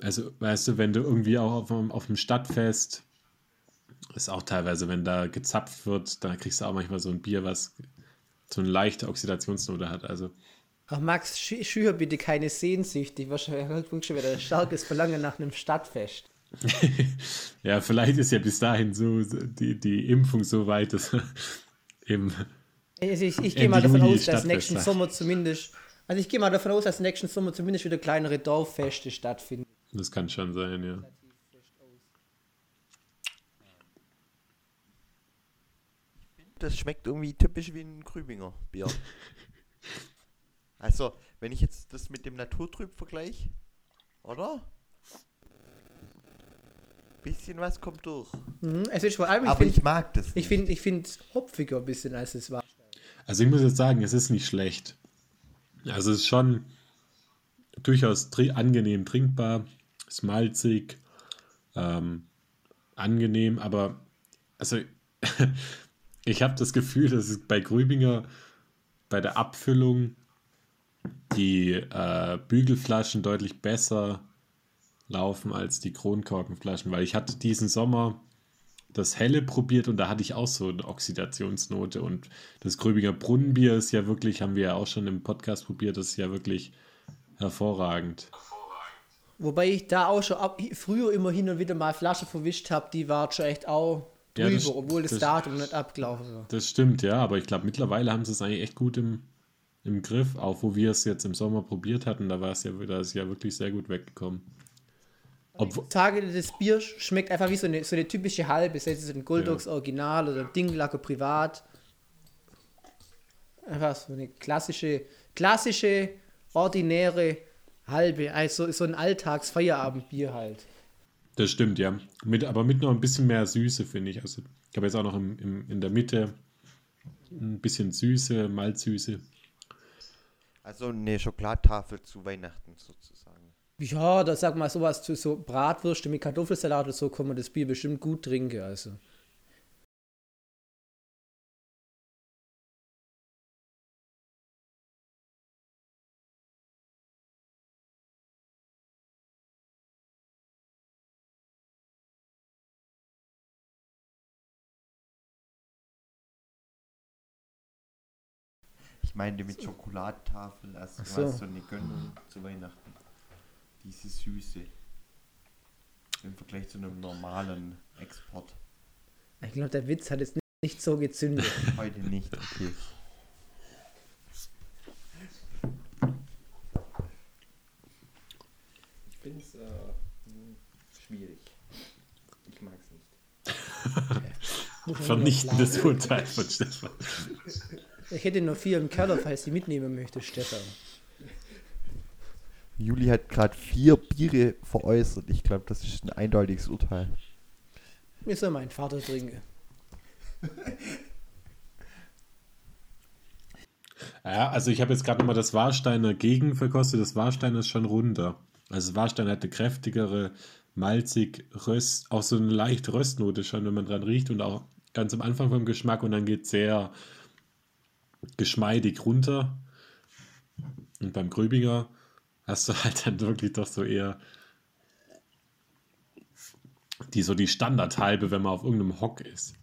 Also, 0.00 0.30
weißt 0.38 0.68
du, 0.68 0.78
wenn 0.78 0.92
du 0.92 1.00
irgendwie 1.00 1.38
auch 1.38 1.52
auf, 1.52 1.70
auf 1.70 2.06
dem 2.06 2.16
Stadtfest, 2.16 3.02
ist 4.14 4.30
auch 4.30 4.42
teilweise, 4.42 4.88
wenn 4.88 5.04
da 5.04 5.26
gezapft 5.26 5.86
wird, 5.86 6.24
dann 6.24 6.38
kriegst 6.38 6.60
du 6.60 6.64
auch 6.64 6.72
manchmal 6.72 7.00
so 7.00 7.10
ein 7.10 7.20
Bier, 7.20 7.44
was 7.44 7.74
so 8.52 8.60
eine 8.60 8.70
leichte 8.70 9.08
Oxidationsnote 9.08 9.88
hat. 9.88 10.04
Also. 10.04 10.30
Ach 10.86 11.00
Max, 11.00 11.38
schü 11.38 11.62
schür 11.62 11.92
bitte 11.92 12.18
keine 12.18 12.48
Sehnsüchte. 12.50 13.22
Ich 13.22 13.30
wahrscheinlich 13.30 13.86
schon 13.88 14.16
wieder 14.16 14.32
ein 14.32 14.40
starkes 14.40 14.84
Verlangen 14.84 15.20
nach 15.20 15.38
einem 15.38 15.52
Stadtfest. 15.52 16.30
ja, 17.62 17.80
vielleicht 17.80 18.18
ist 18.18 18.32
ja 18.32 18.40
bis 18.40 18.58
dahin 18.58 18.92
so 18.92 19.22
die, 19.22 19.78
die 19.78 20.08
Impfung 20.08 20.42
so 20.42 20.66
weit, 20.66 20.92
dass 20.92 21.16
im. 22.06 22.32
Also 23.00 23.24
ich, 23.24 23.38
ich 23.38 23.56
gehe 23.56 23.68
mal 23.68 23.80
davon 23.80 24.02
aus, 24.02 24.24
dass 24.26 24.44
nächsten. 24.44 24.78
Sommer 24.78 25.08
zumindest. 25.08 25.72
Also 26.06 26.20
ich 26.20 26.28
gehe 26.28 26.40
mal 26.40 26.50
davon 26.50 26.72
aus, 26.72 26.84
dass 26.84 27.00
nächsten 27.00 27.28
Sommer 27.28 27.52
zumindest 27.52 27.84
wieder 27.84 27.98
kleinere 27.98 28.38
Dorffeste 28.38 29.10
stattfinden. 29.10 29.66
Das 29.92 30.10
kann 30.10 30.28
schon 30.28 30.52
sein, 30.52 30.84
ja. 30.84 31.02
Das 36.58 36.76
schmeckt 36.76 37.06
irgendwie 37.06 37.32
typisch 37.32 37.72
wie 37.72 37.80
ein 37.80 38.04
Krübinger 38.04 38.52
Bier. 38.70 38.86
also, 40.78 41.14
wenn 41.40 41.52
ich 41.52 41.62
jetzt 41.62 41.92
das 41.94 42.10
mit 42.10 42.26
dem 42.26 42.36
Naturtrüb 42.36 42.94
vergleiche, 42.98 43.48
oder? 44.22 44.60
Bisschen 47.22 47.58
was 47.58 47.80
kommt 47.80 48.04
durch. 48.04 48.28
Mhm, 48.60 48.84
es 48.90 49.04
ist 49.04 49.16
vor 49.16 49.28
allem, 49.28 49.44
ich 49.44 49.50
Aber 49.50 49.58
find, 49.58 49.76
ich 49.76 49.82
mag 49.82 50.12
das. 50.12 50.26
Nicht. 50.26 50.36
Ich 50.36 50.48
finde 50.48 50.72
ich 50.72 50.80
find 50.80 51.18
hopfiger 51.32 51.78
ein 51.78 51.84
bisschen, 51.84 52.14
als 52.14 52.34
es 52.34 52.50
war. 52.50 52.59
Also 53.30 53.44
ich 53.44 53.48
muss 53.48 53.60
jetzt 53.62 53.76
sagen, 53.76 54.02
es 54.02 54.12
ist 54.12 54.30
nicht 54.30 54.44
schlecht. 54.44 54.96
Also 55.86 56.10
es 56.10 56.18
ist 56.18 56.26
schon 56.26 56.64
durchaus 57.80 58.30
tri 58.30 58.50
angenehm 58.50 59.04
trinkbar, 59.04 59.66
ist 60.08 60.24
malzig, 60.24 60.98
ähm, 61.76 62.24
angenehm, 62.96 63.60
aber 63.60 64.00
also 64.58 64.80
ich 66.24 66.42
habe 66.42 66.56
das 66.56 66.72
Gefühl, 66.72 67.08
dass 67.08 67.28
es 67.28 67.46
bei 67.46 67.60
Grübinger 67.60 68.24
bei 69.08 69.20
der 69.20 69.36
Abfüllung 69.36 70.16
die 71.36 71.74
äh, 71.74 72.36
Bügelflaschen 72.48 73.22
deutlich 73.22 73.62
besser 73.62 74.24
laufen 75.06 75.52
als 75.52 75.78
die 75.78 75.92
Kronkorkenflaschen, 75.92 76.90
weil 76.90 77.04
ich 77.04 77.14
hatte 77.14 77.36
diesen 77.36 77.68
Sommer 77.68 78.20
das 78.92 79.18
Helle 79.18 79.42
probiert 79.42 79.88
und 79.88 79.96
da 79.96 80.08
hatte 80.08 80.22
ich 80.22 80.34
auch 80.34 80.46
so 80.46 80.68
eine 80.68 80.84
Oxidationsnote 80.84 82.02
und 82.02 82.28
das 82.60 82.78
Gröbinger 82.78 83.12
Brunnenbier 83.12 83.74
ist 83.74 83.92
ja 83.92 84.06
wirklich, 84.06 84.42
haben 84.42 84.56
wir 84.56 84.62
ja 84.64 84.74
auch 84.74 84.86
schon 84.86 85.06
im 85.06 85.22
Podcast 85.22 85.66
probiert, 85.66 85.96
das 85.96 86.08
ist 86.08 86.16
ja 86.16 86.30
wirklich 86.30 86.72
hervorragend. 87.38 88.28
Wobei 89.38 89.70
ich 89.70 89.86
da 89.86 90.06
auch 90.06 90.22
schon 90.22 90.36
ab, 90.36 90.60
früher 90.74 91.12
immer 91.12 91.30
hin 91.30 91.48
und 91.48 91.58
wieder 91.58 91.74
mal 91.74 91.94
Flasche 91.94 92.26
verwischt 92.26 92.70
habe, 92.70 92.90
die 92.92 93.08
war 93.08 93.32
schon 93.32 93.46
echt 93.46 93.66
auch 93.66 94.10
drüber, 94.34 94.50
ja, 94.50 94.54
das, 94.54 94.66
obwohl 94.66 95.02
das, 95.02 95.12
das, 95.12 95.20
Datum 95.20 95.56
nicht 95.56 95.72
abgelaufen 95.72 96.34
war. 96.34 96.46
Das 96.48 96.68
stimmt, 96.68 97.02
ja, 97.02 97.16
aber 97.16 97.38
ich 97.38 97.46
glaube 97.46 97.64
mittlerweile 97.64 98.12
haben 98.12 98.24
sie 98.24 98.32
es 98.32 98.42
eigentlich 98.42 98.62
echt 98.62 98.74
gut 98.74 98.96
im, 98.98 99.22
im 99.82 100.02
Griff, 100.02 100.36
auch 100.36 100.62
wo 100.62 100.74
wir 100.74 100.90
es 100.90 101.04
jetzt 101.04 101.24
im 101.24 101.34
Sommer 101.34 101.62
probiert 101.62 102.06
hatten, 102.06 102.28
da 102.28 102.40
war 102.40 102.50
es 102.50 102.64
ja, 102.64 102.72
da 102.72 103.00
ist 103.00 103.14
ja 103.14 103.26
wirklich 103.28 103.56
sehr 103.56 103.70
gut 103.70 103.88
weggekommen. 103.88 104.42
Ich 105.58 105.74
sage, 105.90 106.22
das 106.32 106.56
Bier 106.58 106.80
schmeckt 106.80 107.30
einfach 107.30 107.50
wie 107.50 107.56
so 107.56 107.66
eine, 107.66 107.84
so 107.84 107.94
eine 107.94 108.08
typische 108.08 108.48
halbe, 108.48 108.78
sei 108.80 108.92
es 108.92 109.10
ein 109.10 109.24
Goldox 109.24 109.66
ja. 109.66 109.72
Original 109.72 110.28
oder 110.28 110.40
ein 110.42 110.52
Dinglacker 110.54 110.98
Privat. 110.98 111.64
Einfach 113.66 113.94
so 113.94 114.12
eine 114.12 114.28
klassische, 114.28 115.02
klassische, 115.34 116.10
ordinäre 116.54 117.38
halbe, 117.86 118.32
also 118.32 118.70
so 118.72 118.84
ein 118.84 118.94
Alltagsfeierabendbier 118.94 120.32
halt. 120.32 120.64
Das 121.36 121.50
stimmt, 121.50 121.78
ja. 121.78 121.98
Mit, 122.24 122.44
aber 122.44 122.64
mit 122.64 122.80
noch 122.80 122.90
ein 122.90 123.00
bisschen 123.00 123.26
mehr 123.26 123.46
Süße, 123.46 123.84
finde 123.84 124.10
ich. 124.10 124.22
Also 124.22 124.42
ich 124.70 124.76
habe 124.76 124.86
jetzt 124.86 124.94
auch 124.94 125.02
noch 125.02 125.14
im, 125.14 125.38
im, 125.38 125.70
in 125.70 125.80
der 125.80 125.90
Mitte 125.90 126.34
ein 127.30 127.60
bisschen 127.60 127.92
Süße, 127.92 128.48
Malzsüße. 128.48 129.20
Also 130.62 130.88
eine 130.88 131.18
Schokoladtafel 131.18 132.02
zu 132.02 132.24
Weihnachten 132.24 132.74
sozusagen. 132.76 133.19
Ja, 133.82 134.22
da 134.24 134.36
sag 134.36 134.56
mal 134.56 134.68
sowas 134.68 135.02
zu 135.02 135.16
so 135.16 135.36
Bratwürste 135.36 136.10
mit 136.10 136.20
Kartoffelsalat 136.20 136.84
oder 136.84 136.92
so 136.92 137.08
kann 137.08 137.28
man 137.28 137.36
das 137.36 137.48
Bier 137.48 137.66
bestimmt 137.66 138.00
gut 138.00 138.22
trinken. 138.24 138.60
Also. 138.60 138.90
Ich 159.02 159.14
meine 159.14 159.42
mit 159.42 159.62
Schokoladtafel, 159.62 160.76
also 160.76 161.02
so. 161.02 161.28
so 161.28 161.44
eine 161.46 161.60
Gönnung 161.60 162.12
zu 162.28 162.44
Weihnachten 162.44 162.92
diese 163.84 164.08
Süße 164.08 164.60
im 166.22 166.34
Vergleich 166.34 166.68
zu 166.68 166.78
einem 166.78 167.00
normalen 167.00 167.76
Export. 167.98 168.54
Ich 169.42 169.52
glaube, 169.52 169.70
der 169.70 169.88
Witz 169.88 170.10
hat 170.10 170.20
jetzt 170.20 170.38
nicht 170.62 170.82
so 170.82 170.98
gezündet. 170.98 171.46
Heute 171.76 171.98
nicht, 172.00 172.36
okay. 172.36 172.70
Ich 179.10 179.16
finde 179.22 179.42
es 179.42 179.54
äh, 179.54 179.58
schwierig. 181.06 181.38
Ich 182.50 182.60
mag 182.60 182.74
es 182.78 182.90
nicht. 184.86 185.06
Vernichtendes 185.06 185.78
Urteil 185.78 186.26
von 186.26 186.44
Stefan. 186.44 186.90
Ich 188.10 188.24
hätte 188.24 188.40
noch 188.40 188.56
vier 188.56 188.78
im 188.78 188.90
Keller, 188.90 189.18
falls 189.18 189.44
du 189.44 189.50
mitnehmen 189.50 189.94
möchtest, 189.94 190.26
Stefan. 190.26 190.60
Juli 192.80 193.06
hat 193.06 193.28
gerade 193.28 193.54
vier 193.54 193.96
Biere 193.96 194.54
veräußert. 194.62 195.28
Ich 195.28 195.42
glaube, 195.42 195.64
das 195.66 195.84
ist 195.84 196.04
ein 196.04 196.10
eindeutiges 196.10 196.68
Urteil. 196.68 197.08
Mir 198.24 198.36
soll 198.36 198.50
mein 198.50 198.70
Vater 198.70 199.00
trinken. 199.00 199.42
Ja, 204.24 204.48
also 204.48 204.70
ich 204.70 204.80
habe 204.80 204.92
jetzt 204.92 205.04
gerade 205.04 205.18
nochmal 205.18 205.34
das 205.34 205.52
Warsteiner 205.52 206.14
Gegen 206.14 206.54
verkostet. 206.54 207.00
Das 207.00 207.14
Warsteiner 207.16 207.58
ist 207.58 207.68
schon 207.68 207.84
runder. 207.84 208.40
Also 208.70 208.92
das 208.92 208.96
Warsteiner 208.96 209.32
hat 209.32 209.42
eine 209.42 209.50
kräftigere, 209.50 210.32
malzig, 210.74 211.44
Röst, 211.66 212.10
auch 212.10 212.22
so 212.22 212.36
eine 212.36 212.46
leichte 212.46 212.94
Röstnote 212.94 213.44
schon, 213.44 213.66
wenn 213.66 213.74
man 213.74 213.86
dran 213.86 214.02
riecht 214.02 214.30
und 214.30 214.40
auch 214.40 214.64
ganz 214.94 215.12
am 215.12 215.20
Anfang 215.20 215.50
vom 215.50 215.66
Geschmack 215.66 216.02
und 216.02 216.12
dann 216.12 216.24
geht 216.24 216.46
sehr 216.46 216.92
geschmeidig 218.38 219.04
runter. 219.04 219.58
Und 221.00 221.12
beim 221.12 221.28
Gröbinger 221.28 221.90
hast 222.50 222.68
du 222.68 222.74
halt 222.74 223.06
dann 223.06 223.20
wirklich 223.20 223.52
doch 223.52 223.66
so 223.66 223.82
eher 223.82 224.18
die 227.14 227.22
so 227.22 227.34
die 227.34 227.48
Standardhalbe, 227.48 228.30
wenn 228.30 228.42
man 228.42 228.52
auf 228.52 228.64
irgendeinem 228.64 229.00
Hock 229.00 229.20
ist. 229.20 229.54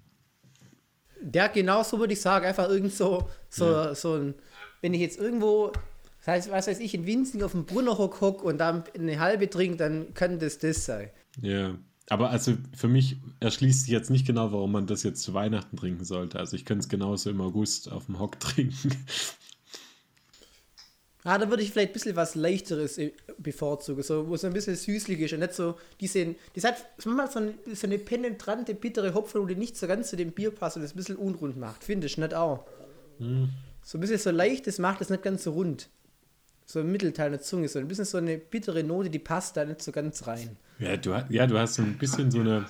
Ja, 1.33 1.47
genau 1.47 1.83
so 1.83 1.99
würde 1.99 2.13
ich 2.13 2.21
sagen. 2.21 2.45
Einfach 2.45 2.69
irgend 2.69 2.93
so, 2.93 3.29
so, 3.49 3.65
ja. 3.65 3.95
so 3.95 4.15
ein, 4.15 4.35
wenn 4.81 4.93
ich 4.93 5.01
jetzt 5.01 5.19
irgendwo, 5.19 5.71
das 6.19 6.27
heißt, 6.27 6.51
was 6.51 6.67
weiß 6.67 6.79
ich, 6.79 6.93
in 6.93 7.05
Winzing 7.05 7.43
auf 7.43 7.51
dem 7.51 7.65
Brunnerhock 7.65 8.21
hock 8.21 8.43
und 8.43 8.57
dann 8.59 8.83
eine 8.97 9.19
halbe 9.19 9.49
trinke, 9.49 9.77
dann 9.77 10.13
kann 10.13 10.39
das 10.39 10.59
das 10.59 10.85
sein. 10.85 11.09
Ja, 11.41 11.77
aber 12.09 12.29
also 12.29 12.53
für 12.75 12.87
mich 12.87 13.17
erschließt 13.39 13.81
sich 13.81 13.89
jetzt 13.89 14.09
nicht 14.09 14.25
genau, 14.25 14.51
warum 14.51 14.71
man 14.71 14.87
das 14.87 15.03
jetzt 15.03 15.21
zu 15.23 15.33
Weihnachten 15.33 15.75
trinken 15.75 16.05
sollte. 16.05 16.39
Also 16.39 16.55
ich 16.55 16.65
könnte 16.65 16.83
es 16.83 16.89
genauso 16.89 17.29
im 17.29 17.41
August 17.41 17.91
auf 17.91 18.05
dem 18.05 18.19
Hock 18.19 18.39
trinken. 18.39 18.91
Ah, 21.27 21.37
da 21.37 21.49
würde 21.49 21.61
ich 21.61 21.73
vielleicht 21.73 21.89
ein 21.89 21.93
bisschen 21.93 22.15
was 22.15 22.35
Leichteres 22.35 22.97
äh, 22.97 23.11
bevorzugen, 23.37 24.01
so, 24.01 24.29
wo 24.29 24.35
es 24.35 24.45
ein 24.45 24.53
bisschen 24.53 24.77
süßlich 24.77 25.19
ist 25.19 25.33
und 25.33 25.39
nicht 25.39 25.53
so 25.53 25.77
diese, 25.99 26.35
das 26.55 26.63
hat 26.63 26.75
manchmal 27.03 27.29
so 27.29 27.39
eine, 27.39 27.75
so 27.75 27.85
eine 27.85 27.99
penetrante, 27.99 28.73
bittere 28.73 29.13
Hopfen, 29.13 29.45
die 29.45 29.55
nicht 29.55 29.75
so 29.75 29.87
ganz 29.87 30.09
zu 30.09 30.15
dem 30.15 30.31
Bier 30.31 30.51
passt 30.51 30.77
und 30.77 30.83
das 30.83 30.93
ein 30.93 30.95
bisschen 30.95 31.17
unrund 31.17 31.57
macht, 31.57 31.83
finde 31.83 32.07
ich 32.07 32.17
nicht 32.17 32.33
auch. 32.33 32.65
Hm. 33.17 33.49
So 33.83 33.97
ein 33.97 34.01
bisschen 34.01 34.19
so 34.19 34.31
leicht, 34.31 34.67
das 34.67 34.79
macht 34.79 35.01
das 35.01 35.09
nicht 35.09 35.21
ganz 35.21 35.43
so 35.43 35.51
rund. 35.51 35.89
So 36.65 36.79
ein 36.79 36.89
Mittelteil 36.89 37.29
der 37.31 37.41
Zunge, 37.41 37.67
so 37.67 37.77
ein 37.79 37.89
bisschen 37.89 38.05
so 38.05 38.19
eine 38.19 38.37
bittere 38.37 38.85
Note, 38.85 39.09
die 39.09 39.19
passt 39.19 39.57
da 39.57 39.65
nicht 39.65 39.81
so 39.81 39.91
ganz 39.91 40.27
rein. 40.27 40.55
Ja, 40.79 40.95
du, 40.95 41.13
ja, 41.27 41.45
du 41.45 41.59
hast 41.59 41.73
so 41.73 41.81
ein 41.81 41.97
bisschen 41.97 42.31
so 42.31 42.39
eine, 42.39 42.65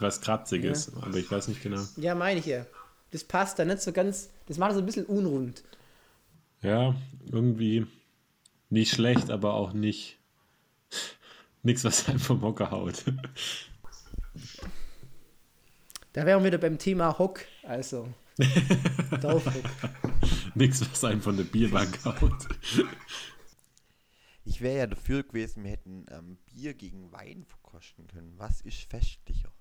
was 0.00 0.20
Kratziges, 0.20 0.92
ja. 0.94 1.02
aber 1.02 1.16
ich 1.16 1.30
weiß 1.30 1.48
nicht 1.48 1.62
genau. 1.62 1.80
Ja, 1.96 2.14
meine 2.14 2.40
ich 2.40 2.46
ja. 2.46 2.66
Das 3.10 3.24
passt 3.24 3.58
da 3.58 3.64
nicht 3.64 3.80
so 3.80 3.90
ganz, 3.90 4.28
das 4.48 4.58
macht 4.58 4.72
es 4.72 4.76
ein 4.76 4.84
bisschen 4.84 5.06
unrund. 5.06 5.62
Ja, 6.62 6.94
irgendwie 7.30 7.86
nicht 8.68 8.94
schlecht, 8.94 9.30
aber 9.30 9.54
auch 9.54 9.72
nicht 9.72 10.18
nichts, 11.62 11.84
was 11.84 12.08
einem 12.08 12.18
vom 12.18 12.42
Hocker 12.42 12.70
haut. 12.70 13.04
Da 16.12 16.26
wären 16.26 16.42
wir 16.42 16.48
wieder 16.48 16.58
beim 16.58 16.78
Thema 16.78 17.18
Hock, 17.18 17.44
also. 17.62 18.08
Dorfhock. 19.20 19.62
nichts, 20.54 20.80
was 20.80 21.04
einem 21.04 21.20
von 21.20 21.36
der 21.36 21.44
Bierbank 21.44 22.04
haut. 22.04 22.48
Ich 24.44 24.60
wäre 24.60 24.78
ja 24.78 24.86
dafür 24.86 25.22
gewesen, 25.22 25.62
wir 25.62 25.70
hätten 25.70 26.06
ähm, 26.10 26.38
Bier 26.46 26.74
gegen 26.74 27.12
Wein 27.12 27.44
verkosten 27.44 28.06
können. 28.06 28.32
Was 28.36 28.62
ist 28.62 28.90
festlicher? 28.90 29.52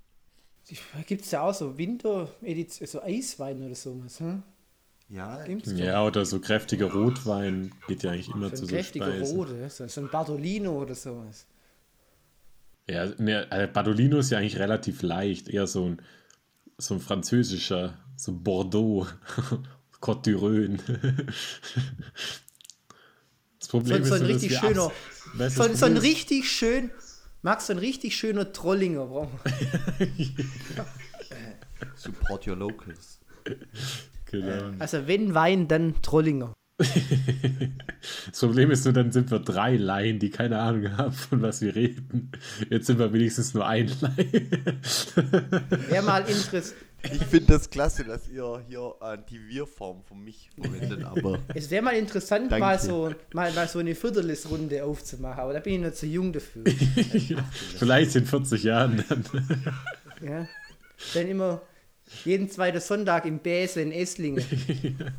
Gibt 1.07 1.25
es 1.25 1.31
ja 1.31 1.41
auch 1.41 1.53
so 1.53 1.77
Winter, 1.77 2.31
so 2.69 3.01
Eiswein 3.01 3.63
oder 3.63 3.75
sowas, 3.75 4.19
hm? 4.19 4.43
Ja, 5.09 5.43
Ja, 5.75 6.05
oder 6.05 6.23
so 6.25 6.39
kräftiger 6.39 6.91
Rotwein 6.91 7.71
geht 7.87 8.03
ja 8.03 8.11
eigentlich 8.11 8.29
immer 8.29 8.49
so 8.49 8.55
zu 8.57 8.61
ein 8.63 8.67
so 8.67 8.75
kräftiger 8.75 9.05
Speisen. 9.07 9.37
Rote, 9.37 9.69
so, 9.69 9.87
so 9.87 10.01
ein 10.01 10.09
Bartolino 10.09 10.71
oder 10.81 10.93
sowas. 10.93 11.45
Ja, 12.87 13.05
ne, 13.17 13.69
Badolino 13.73 14.19
ist 14.19 14.29
ja 14.31 14.37
eigentlich 14.39 14.57
relativ 14.59 15.01
leicht, 15.01 15.47
eher 15.47 15.67
so 15.67 15.85
ein, 15.85 16.01
so 16.77 16.95
ein 16.95 16.99
französischer, 16.99 17.97
so 18.15 18.33
Bordeaux, 18.33 19.07
Côte 20.01 20.23
d'Iron. 20.25 20.79
Das 23.59 23.67
So, 23.67 23.71
Problem 23.79 24.03
so 24.05 24.13
ein 24.13 24.21
nur, 24.21 24.29
dass 24.31 24.41
richtig 24.43 24.57
schöner, 24.57 24.91
du, 25.33 25.49
so, 25.49 25.67
das 25.67 25.79
so 25.79 25.85
ein 25.85 25.97
ist- 25.97 26.03
richtig 26.03 26.49
schön, 26.51 26.91
Max, 27.41 27.67
so 27.67 27.73
ein 27.73 27.79
richtig 27.79 28.15
schöner 28.15 28.51
Trollinger. 28.53 29.05
brauchen. 29.05 29.39
Support 31.95 32.47
your 32.47 32.55
locals. 32.55 33.19
Genau. 34.31 34.71
Also 34.79 35.07
wenn 35.07 35.33
Wein, 35.33 35.67
dann 35.67 36.01
Trollinger. 36.01 36.53
Das 38.31 38.39
Problem 38.39 38.71
ist 38.71 38.85
nur, 38.85 38.93
dann 38.93 39.11
sind 39.11 39.29
wir 39.29 39.39
drei 39.39 39.75
Laien, 39.75 40.19
die 40.19 40.29
keine 40.29 40.59
Ahnung 40.59 40.95
haben, 40.97 41.11
von 41.11 41.41
was 41.41 41.61
wir 41.61 41.75
reden. 41.75 42.31
Jetzt 42.69 42.87
sind 42.87 42.97
wir 42.97 43.11
wenigstens 43.11 43.53
nur 43.53 43.67
ein 43.67 43.91
Laie. 43.99 44.15
Wäre 45.89 46.03
mal 46.03 46.21
interess 46.21 46.73
Ich 47.03 47.23
finde 47.25 47.53
das 47.53 47.69
klasse, 47.69 48.05
dass 48.05 48.29
ihr 48.29 48.63
hier 48.67 48.93
äh, 49.01 49.17
die 49.29 49.49
Wir-Form 49.49 50.03
von 50.03 50.23
mich 50.23 50.49
verwendet, 50.55 51.03
aber 51.03 51.39
es 51.53 51.69
wäre 51.69 51.83
mal 51.83 51.95
interessant, 51.95 52.51
Danke. 52.51 52.65
mal 52.65 52.79
so, 52.79 53.13
mal, 53.33 53.51
mal 53.51 53.67
so 53.67 53.79
eine 53.79 53.95
Viertelesrunde 53.95 54.83
aufzumachen, 54.85 55.41
aber 55.41 55.53
da 55.53 55.59
bin 55.59 55.73
ich 55.73 55.81
noch 55.81 55.93
zu 55.93 56.05
jung 56.05 56.31
dafür. 56.31 56.63
Vielleicht 57.77 58.15
in 58.15 58.25
40 58.25 58.63
Jahren 58.63 59.03
dann. 59.09 59.25
ja. 60.21 60.47
Dann 61.13 61.27
immer 61.27 61.61
jeden 62.25 62.49
zweiten 62.49 62.79
Sonntag 62.79 63.25
im 63.25 63.39
Bäse 63.39 63.81
in 63.81 63.91
Esslingen. 63.91 64.43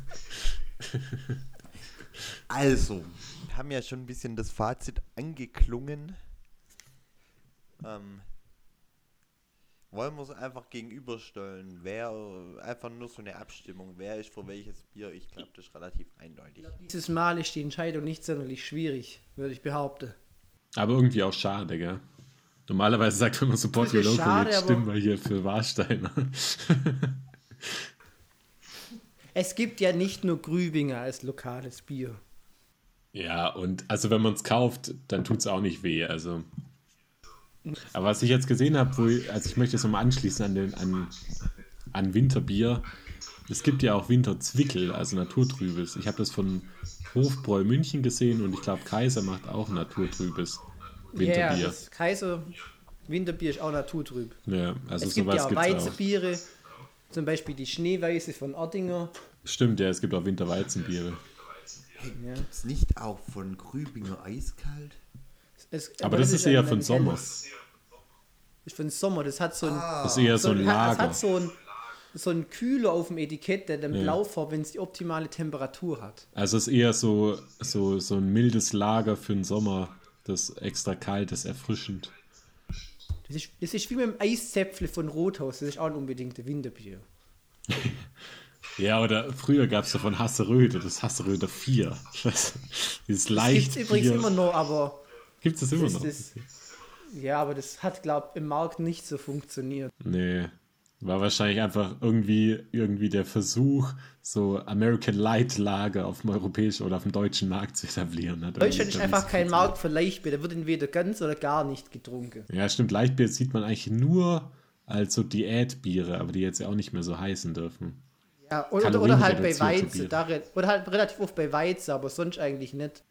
Also, 2.47 3.03
wir 3.47 3.57
haben 3.57 3.71
ja 3.71 3.81
schon 3.81 4.01
ein 4.01 4.05
bisschen 4.05 4.35
das 4.35 4.51
Fazit 4.51 5.01
angeklungen. 5.15 6.15
Ähm, 7.85 8.21
wollen 9.91 10.15
wir 10.15 10.23
es 10.23 10.31
einfach 10.31 10.69
gegenüberstellen? 10.69 11.79
Wer 11.81 12.11
einfach 12.61 12.89
nur 12.89 13.07
so 13.07 13.21
eine 13.21 13.35
Abstimmung, 13.35 13.93
wer 13.97 14.17
ist 14.17 14.33
für 14.33 14.45
welches 14.47 14.83
Bier? 14.83 15.11
Ich 15.11 15.29
glaube, 15.29 15.49
das 15.55 15.65
ist 15.65 15.75
relativ 15.75 16.07
eindeutig. 16.17 16.65
Dieses 16.81 17.09
Mal 17.09 17.39
ist 17.39 17.55
die 17.55 17.61
Entscheidung 17.61 18.03
nicht 18.03 18.23
sonderlich 18.23 18.65
schwierig, 18.65 19.21
würde 19.35 19.53
ich 19.53 19.61
behaupten. 19.61 20.13
Aber 20.75 20.93
irgendwie 20.93 21.23
auch 21.23 21.33
schade, 21.33 21.77
gell? 21.77 21.99
Normalerweise 22.71 23.17
sagt 23.17 23.41
man 23.41 23.49
immer 23.49 23.57
Support 23.57 23.93
Your 23.93 24.01
Local, 24.03 24.17
schade, 24.25 24.49
jetzt 24.51 24.63
stimmen 24.63 24.87
wir 24.87 24.93
hier 24.93 25.17
für 25.17 25.43
Warsteiner. 25.43 26.09
Es 29.33 29.55
gibt 29.55 29.79
ja 29.81 29.93
nicht 29.93 30.23
nur 30.25 30.41
Grübinger 30.41 30.97
als 30.99 31.21
lokales 31.23 31.81
Bier. 31.81 32.15
Ja, 33.13 33.47
und 33.47 33.85
also 33.89 34.09
wenn 34.09 34.21
man 34.21 34.33
es 34.33 34.43
kauft, 34.43 34.93
dann 35.07 35.23
tut 35.23 35.39
es 35.39 35.47
auch 35.47 35.61
nicht 35.61 35.83
weh. 35.83 36.03
Also. 36.05 36.43
Aber 37.93 38.07
was 38.07 38.23
ich 38.23 38.29
jetzt 38.29 38.47
gesehen 38.47 38.77
habe, 38.77 38.97
wo 38.97 39.07
ich- 39.07 39.31
also 39.31 39.49
ich 39.49 39.55
möchte 39.57 39.75
es 39.77 39.83
nochmal 39.83 40.03
anschließen 40.03 40.45
an, 40.45 40.55
den, 40.55 40.73
an, 40.73 41.07
an 41.93 42.13
Winterbier. 42.13 42.83
Es 43.49 43.63
gibt 43.63 43.83
ja 43.83 43.93
auch 43.95 44.09
Winterzwickel, 44.09 44.91
also 44.93 45.15
Naturtrübes. 45.15 45.95
Ich 45.97 46.07
habe 46.07 46.17
das 46.17 46.31
von 46.31 46.61
Hofbräu 47.15 47.63
München 47.63 48.03
gesehen 48.03 48.41
und 48.41 48.53
ich 48.53 48.61
glaube, 48.61 48.83
Kaiser 48.83 49.21
macht 49.21 49.47
auch 49.47 49.69
Naturtrübes 49.69 50.59
Ja, 51.13 51.19
Winterbier. 51.19 51.65
das 51.67 51.91
Kaiser 51.91 52.43
Winterbier 53.07 53.49
ist 53.51 53.59
auch 53.61 53.71
naturtrüb. 53.71 54.33
Ja, 54.45 54.75
also 54.87 55.05
es 55.07 55.13
gibt 55.15 55.25
sowas 55.27 55.35
ja 55.37 55.43
auch 55.45 55.49
gibt's 55.49 55.63
auch. 55.63 55.69
Weizenbiere, 55.75 56.39
zum 57.09 57.25
Beispiel 57.25 57.55
die 57.55 57.65
Schneeweiße 57.65 58.33
von 58.33 58.53
Ortinger. 58.55 59.09
Stimmt, 59.43 59.79
ja, 59.79 59.89
es 59.89 59.99
gibt 60.01 60.13
auch 60.13 60.23
Winterweizenbiere. 60.23 61.13
Ja. 62.25 62.33
Ist 62.49 62.65
nicht 62.65 62.97
auch 62.97 63.19
von 63.31 63.57
Grübinger 63.57 64.23
eiskalt? 64.23 64.95
Es, 65.69 65.91
Aber 66.01 66.17
das 66.17 66.31
ist 66.31 66.45
eher 66.45 66.63
von 66.63 66.81
Sommer. 66.81 67.13
Ist 67.13 68.75
von 68.75 68.89
Sommer, 68.89 69.23
das 69.23 69.39
hat 69.39 69.55
so 69.55 69.67
ein, 69.67 69.73
Das 69.75 70.17
ist 70.17 70.23
eher 70.23 70.37
so 70.37 70.49
ein 70.51 70.65
hat, 70.65 70.67
das 70.67 70.97
Lager. 70.97 71.03
hat 71.03 71.15
so 71.15 71.35
ein, 71.37 71.51
so 72.13 72.29
ein 72.29 72.49
Kühler 72.49 72.91
auf 72.91 73.07
dem 73.07 73.17
Etikett, 73.17 73.69
der 73.69 73.77
dann 73.77 73.93
Ja. 73.95 74.01
blau 74.03 74.23
färbt, 74.23 74.51
wenn 74.51 74.61
es 74.61 74.71
die 74.71 74.79
optimale 74.79 75.27
Temperatur 75.29 76.01
hat. 76.01 76.27
Also 76.33 76.57
es 76.57 76.67
ist 76.67 76.73
eher 76.73 76.93
so, 76.93 77.39
so, 77.59 77.99
so 77.99 78.15
ein 78.15 78.31
mildes 78.33 78.73
Lager 78.73 79.15
für 79.15 79.33
den 79.33 79.43
Sommer. 79.43 79.89
Das 80.23 80.49
extra 80.57 80.95
kalt 80.95 81.31
ist, 81.31 81.45
erfrischend. 81.45 82.11
Das 83.27 83.35
ist, 83.35 83.49
das 83.59 83.73
ist 83.73 83.89
wie 83.89 83.95
mit 83.95 84.05
dem 84.05 84.15
Eiszäpfle 84.19 84.87
von 84.87 85.07
Rothaus, 85.07 85.59
das 85.59 85.69
ist 85.69 85.77
auch 85.77 85.87
ein 85.87 85.95
unbedingtes 85.95 86.45
Winterbier. 86.45 86.99
Ja, 88.77 89.01
oder 89.03 89.31
früher 89.33 89.67
gab 89.67 89.83
es 89.83 89.91
davon 89.91 90.17
Hasseröde, 90.17 90.79
das 90.79 91.03
Hasseröder 91.03 91.47
4. 91.47 91.97
Das, 92.23 92.53
dieses 93.07 93.25
Das 93.25 93.29
leicht 93.29 93.73
gibt 93.73 93.87
übrigens 93.87 94.11
immer 94.11 94.29
noch, 94.29 94.53
aber 94.53 95.01
Gibt 95.41 95.55
es 95.55 95.61
das 95.61 95.71
immer 95.73 95.83
das, 95.83 95.93
noch? 95.93 96.01
das, 96.03 96.33
ja, 97.13 97.41
aber 97.41 97.53
das 97.53 97.83
hat, 97.83 98.03
glaub 98.03 98.35
im 98.35 98.47
Markt 98.47 98.79
nicht 98.79 99.05
so 99.05 99.17
funktioniert. 99.17 99.91
Nee. 100.03 100.47
War 101.01 101.19
wahrscheinlich 101.19 101.59
einfach 101.59 101.95
irgendwie, 101.99 102.59
irgendwie 102.71 103.09
der 103.09 103.25
Versuch, 103.25 103.91
so 104.21 104.59
American 104.59 105.15
Light 105.15 105.57
Lager 105.57 106.05
auf 106.05 106.21
dem 106.21 106.29
europäischen 106.29 106.85
oder 106.85 106.97
auf 106.97 107.03
dem 107.03 107.11
deutschen 107.11 107.49
Markt 107.49 107.75
zu 107.77 107.87
etablieren. 107.87 108.45
Hat 108.45 108.57
Deutschland 108.57 108.91
irgendwie 108.91 108.97
ist 108.97 109.03
einfach 109.03 109.27
kein. 109.27 109.49
Markt 109.49 109.79
für 109.79 109.87
Leichtbier, 109.87 110.33
da 110.33 110.41
wird 110.43 110.53
entweder 110.53 110.87
ganz 110.87 111.21
oder 111.21 111.35
gar 111.35 111.63
nicht 111.63 111.91
getrunken. 111.91 112.45
Ja, 112.53 112.69
stimmt. 112.69 112.91
Leichtbier 112.91 113.27
sieht 113.27 113.53
man 113.53 113.63
eigentlich 113.63 113.89
nur 113.89 114.51
als 114.85 115.15
so 115.15 115.23
Diätbiere, 115.23 116.19
aber 116.19 116.31
die 116.31 116.41
jetzt 116.41 116.59
ja 116.59 116.67
auch 116.67 116.75
nicht 116.75 116.93
mehr 116.93 117.03
so 117.03 117.19
heißen 117.19 117.53
dürfen. 117.53 118.03
Ja, 118.51 118.69
oder, 118.69 118.89
oder, 118.89 119.01
oder 119.01 119.19
halt 119.19 119.41
bei 119.41 119.57
Weizen, 119.59 120.07
oder 120.07 120.67
halt 120.67 120.91
relativ 120.91 121.19
oft 121.19 121.35
bei 121.35 121.51
Weizen, 121.51 121.91
aber 121.91 122.09
sonst 122.09 122.37
eigentlich 122.37 122.73
nicht. 122.73 123.03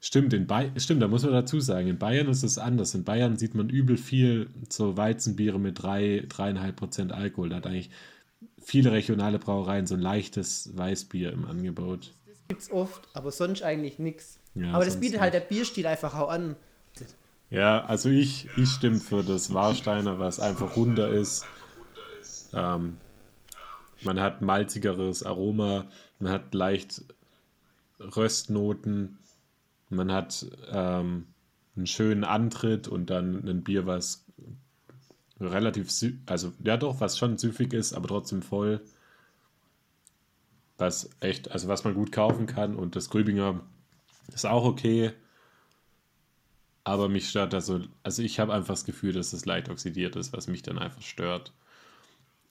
Stimmt, 0.00 0.32
in 0.34 0.46
Bay 0.46 0.70
stimmt, 0.76 1.02
da 1.02 1.08
muss 1.08 1.22
man 1.22 1.32
dazu 1.32 1.58
sagen, 1.60 1.88
in 1.88 1.98
Bayern 1.98 2.28
ist 2.28 2.42
es 2.42 2.58
anders. 2.58 2.94
In 2.94 3.04
Bayern 3.04 3.36
sieht 3.36 3.54
man 3.54 3.68
übel 3.68 3.96
viel 3.96 4.50
so 4.68 4.96
Weizenbiere 4.96 5.58
mit 5.58 5.82
3, 5.82 6.26
3,5% 6.28 7.10
Alkohol. 7.12 7.48
Da 7.48 7.56
hat 7.56 7.66
eigentlich 7.66 7.90
viele 8.62 8.92
regionale 8.92 9.38
Brauereien 9.38 9.86
so 9.86 9.94
ein 9.94 10.00
leichtes 10.00 10.76
Weißbier 10.76 11.32
im 11.32 11.46
Angebot. 11.46 12.12
Gibt's 12.48 12.70
oft, 12.70 13.08
aber 13.14 13.32
sonst 13.32 13.62
eigentlich 13.62 13.98
nichts. 13.98 14.38
Ja, 14.54 14.72
aber 14.72 14.84
das 14.84 15.00
bietet 15.00 15.20
halt 15.20 15.34
der 15.34 15.40
Bierstil 15.40 15.86
einfach 15.86 16.14
auch 16.14 16.28
an. 16.28 16.56
Ja, 17.50 17.84
also 17.84 18.08
ich, 18.08 18.48
ich 18.56 18.68
stimme 18.68 18.98
für 18.98 19.22
das 19.22 19.54
Warsteiner, 19.54 20.18
was 20.18 20.40
einfach 20.40 20.76
runder 20.76 21.08
ist. 21.08 21.44
Ähm, 22.52 22.96
man 24.02 24.20
hat 24.20 24.42
malzigeres 24.42 25.22
Aroma, 25.22 25.86
man 26.18 26.32
hat 26.32 26.54
leicht 26.54 27.02
Röstnoten, 28.00 29.18
man 29.96 30.12
hat 30.12 30.46
ähm, 30.70 31.26
einen 31.76 31.86
schönen 31.86 32.24
Antritt 32.24 32.88
und 32.88 33.10
dann 33.10 33.46
ein 33.48 33.64
Bier, 33.64 33.86
was 33.86 34.24
relativ, 35.40 35.90
sü 35.90 36.18
also 36.26 36.52
ja 36.62 36.76
doch, 36.76 37.00
was 37.00 37.18
schon 37.18 37.38
süffig 37.38 37.72
ist, 37.72 37.92
aber 37.92 38.08
trotzdem 38.08 38.42
voll. 38.42 38.80
Was 40.78 41.10
echt, 41.20 41.50
also 41.50 41.68
was 41.68 41.84
man 41.84 41.94
gut 41.94 42.12
kaufen 42.12 42.46
kann 42.46 42.76
und 42.76 42.96
das 42.96 43.08
Grübinger 43.10 43.60
ist 44.28 44.46
auch 44.46 44.64
okay. 44.64 45.12
Aber 46.84 47.08
mich 47.08 47.28
stört 47.28 47.52
das 47.52 47.66
so, 47.66 47.80
also 48.02 48.22
ich 48.22 48.38
habe 48.38 48.52
einfach 48.52 48.74
das 48.74 48.84
Gefühl, 48.84 49.12
dass 49.12 49.32
es 49.32 49.44
leicht 49.44 49.68
oxidiert 49.68 50.14
ist, 50.16 50.32
was 50.32 50.46
mich 50.46 50.62
dann 50.62 50.78
einfach 50.78 51.02
stört. 51.02 51.52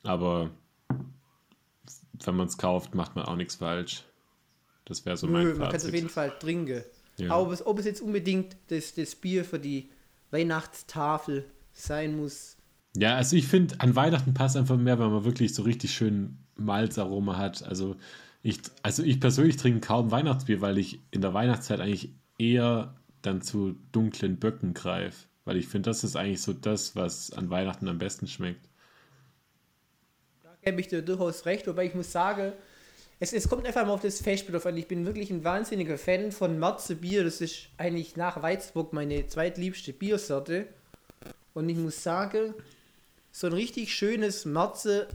Aber 0.03 0.51
wenn 2.23 2.35
man 2.35 2.47
es 2.47 2.57
kauft, 2.57 2.95
macht 2.95 3.15
man 3.15 3.25
auch 3.25 3.35
nichts 3.35 3.55
falsch. 3.55 4.03
Das 4.85 5.05
wäre 5.05 5.17
so 5.17 5.27
mein 5.27 5.43
Nö, 5.43 5.55
man 5.55 5.69
kann 5.69 5.75
es 5.75 5.85
auf 5.85 5.93
jeden 5.93 6.09
Fazit. 6.09 6.31
Fall 6.31 6.39
trinken. 6.39 6.83
Ja. 7.17 7.31
Aber 7.31 7.43
ob 7.43 7.51
es, 7.51 7.65
ob 7.65 7.79
es 7.79 7.85
jetzt 7.85 8.01
unbedingt 8.01 8.55
das, 8.67 8.93
das 8.93 9.15
Bier 9.15 9.45
für 9.45 9.59
die 9.59 9.89
Weihnachtstafel 10.31 11.45
sein 11.73 12.17
muss. 12.17 12.57
Ja, 12.97 13.15
also 13.15 13.35
ich 13.35 13.47
finde, 13.47 13.75
an 13.79 13.95
Weihnachten 13.95 14.33
passt 14.33 14.57
einfach 14.57 14.77
mehr, 14.77 14.99
wenn 14.99 15.11
man 15.11 15.25
wirklich 15.25 15.53
so 15.53 15.63
richtig 15.63 15.93
schön 15.93 16.37
Malzaroma 16.55 17.37
hat. 17.37 17.63
Also 17.63 17.95
ich, 18.41 18.59
also 18.83 19.03
ich 19.03 19.19
persönlich 19.19 19.57
trinke 19.57 19.81
kaum 19.81 20.11
Weihnachtsbier, 20.11 20.61
weil 20.61 20.77
ich 20.77 20.99
in 21.11 21.21
der 21.21 21.33
Weihnachtszeit 21.33 21.79
eigentlich 21.79 22.13
eher 22.37 22.95
dann 23.21 23.41
zu 23.41 23.75
dunklen 23.91 24.37
Böcken 24.37 24.73
greife. 24.73 25.27
Weil 25.45 25.57
ich 25.57 25.67
finde, 25.67 25.89
das 25.89 26.03
ist 26.03 26.15
eigentlich 26.15 26.41
so 26.41 26.53
das, 26.53 26.95
was 26.95 27.31
an 27.31 27.49
Weihnachten 27.49 27.87
am 27.87 27.97
besten 27.97 28.27
schmeckt. 28.27 28.67
Da 30.43 30.55
gebe 30.61 30.81
ich 30.81 30.87
dir 30.87 31.01
durchaus 31.01 31.45
recht, 31.45 31.67
wobei 31.67 31.85
ich 31.85 31.95
muss 31.95 32.11
sagen, 32.11 32.53
Es, 33.19 33.31
es 33.33 33.47
kommt 33.47 33.65
einfach 33.65 33.85
mal 33.85 33.93
auf 33.93 34.01
das 34.01 34.21
Festspiel 34.21 34.53
drauf 34.53 34.65
an. 34.65 34.75
Ich 34.77 34.87
bin 34.87 35.05
wirklich 35.05 35.29
ein 35.31 35.43
wahnsinniger 35.43 35.97
Fan 35.97 36.31
von 36.31 36.59
Marze 36.59 36.95
Bier. 36.95 37.23
Das 37.23 37.39
ist 37.41 37.67
eigentlich 37.77 38.15
nach 38.17 38.41
Weizburg 38.41 38.91
meine 38.93 39.25
zweitliebste 39.27 39.93
Biersorte. 39.93 40.67
Und 41.53 41.69
ich 41.69 41.77
muss 41.77 42.03
sagen, 42.03 42.53
so 43.31 43.47
ein 43.47 43.53
richtig 43.53 43.93
schönes 43.93 44.43
Marze, 44.45 45.07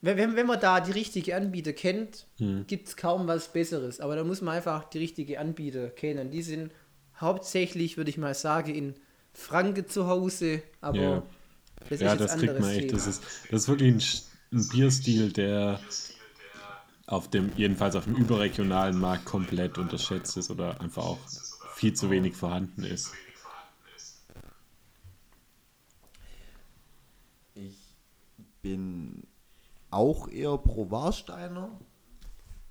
wenn, 0.00 0.16
wenn, 0.16 0.36
wenn 0.36 0.46
man 0.46 0.58
da 0.60 0.80
die 0.80 0.92
richtige 0.92 1.36
Anbieter 1.36 1.74
kennt, 1.74 2.26
Hm. 2.38 2.64
gibt 2.66 2.88
es 2.88 2.96
kaum 2.96 3.26
was 3.26 3.48
Besseres. 3.52 4.00
Aber 4.00 4.16
da 4.16 4.24
muss 4.24 4.40
man 4.40 4.56
einfach 4.56 4.84
die 4.84 4.98
richtige 4.98 5.38
Anbieter 5.38 5.90
kennen. 5.90 6.30
Die 6.30 6.42
sind 6.42 6.72
hauptsächlich, 7.20 7.98
würde 7.98 8.10
ich 8.10 8.16
mal 8.18 8.34
sagen, 8.34 8.74
in 8.74 8.94
Franke 9.34 9.86
zu 9.86 10.06
Hause. 10.06 10.62
Aber 10.80 10.98
Ja. 10.98 11.22
das 11.90 12.00
Ja, 12.00 12.12
ist 12.14 12.20
das 12.22 12.30
kriegt 12.38 12.50
anderes 12.50 12.60
man 12.62 12.70
echt. 12.74 12.92
Das 12.94 13.06
ist, 13.06 13.22
das 13.50 13.62
ist 13.62 13.68
wirklich 13.68 14.24
ein, 14.50 14.58
ein 14.58 14.68
Bierstil, 14.68 15.30
der 15.32 15.78
auf 17.06 17.28
dem, 17.28 17.52
jedenfalls 17.56 17.96
auf 17.96 18.04
dem 18.04 18.16
überregionalen 18.16 18.98
Markt 18.98 19.24
komplett 19.24 19.78
unterschätzt 19.78 20.36
ist 20.36 20.50
oder 20.50 20.80
einfach 20.80 21.04
auch 21.04 21.18
viel 21.74 21.94
zu 21.94 22.10
wenig 22.10 22.34
vorhanden 22.34 22.84
ist. 22.84 23.12
Ich 27.54 27.76
bin 28.62 29.24
auch 29.90 30.28
eher 30.28 30.56
pro 30.58 30.90
Warsteiner. 30.90 31.70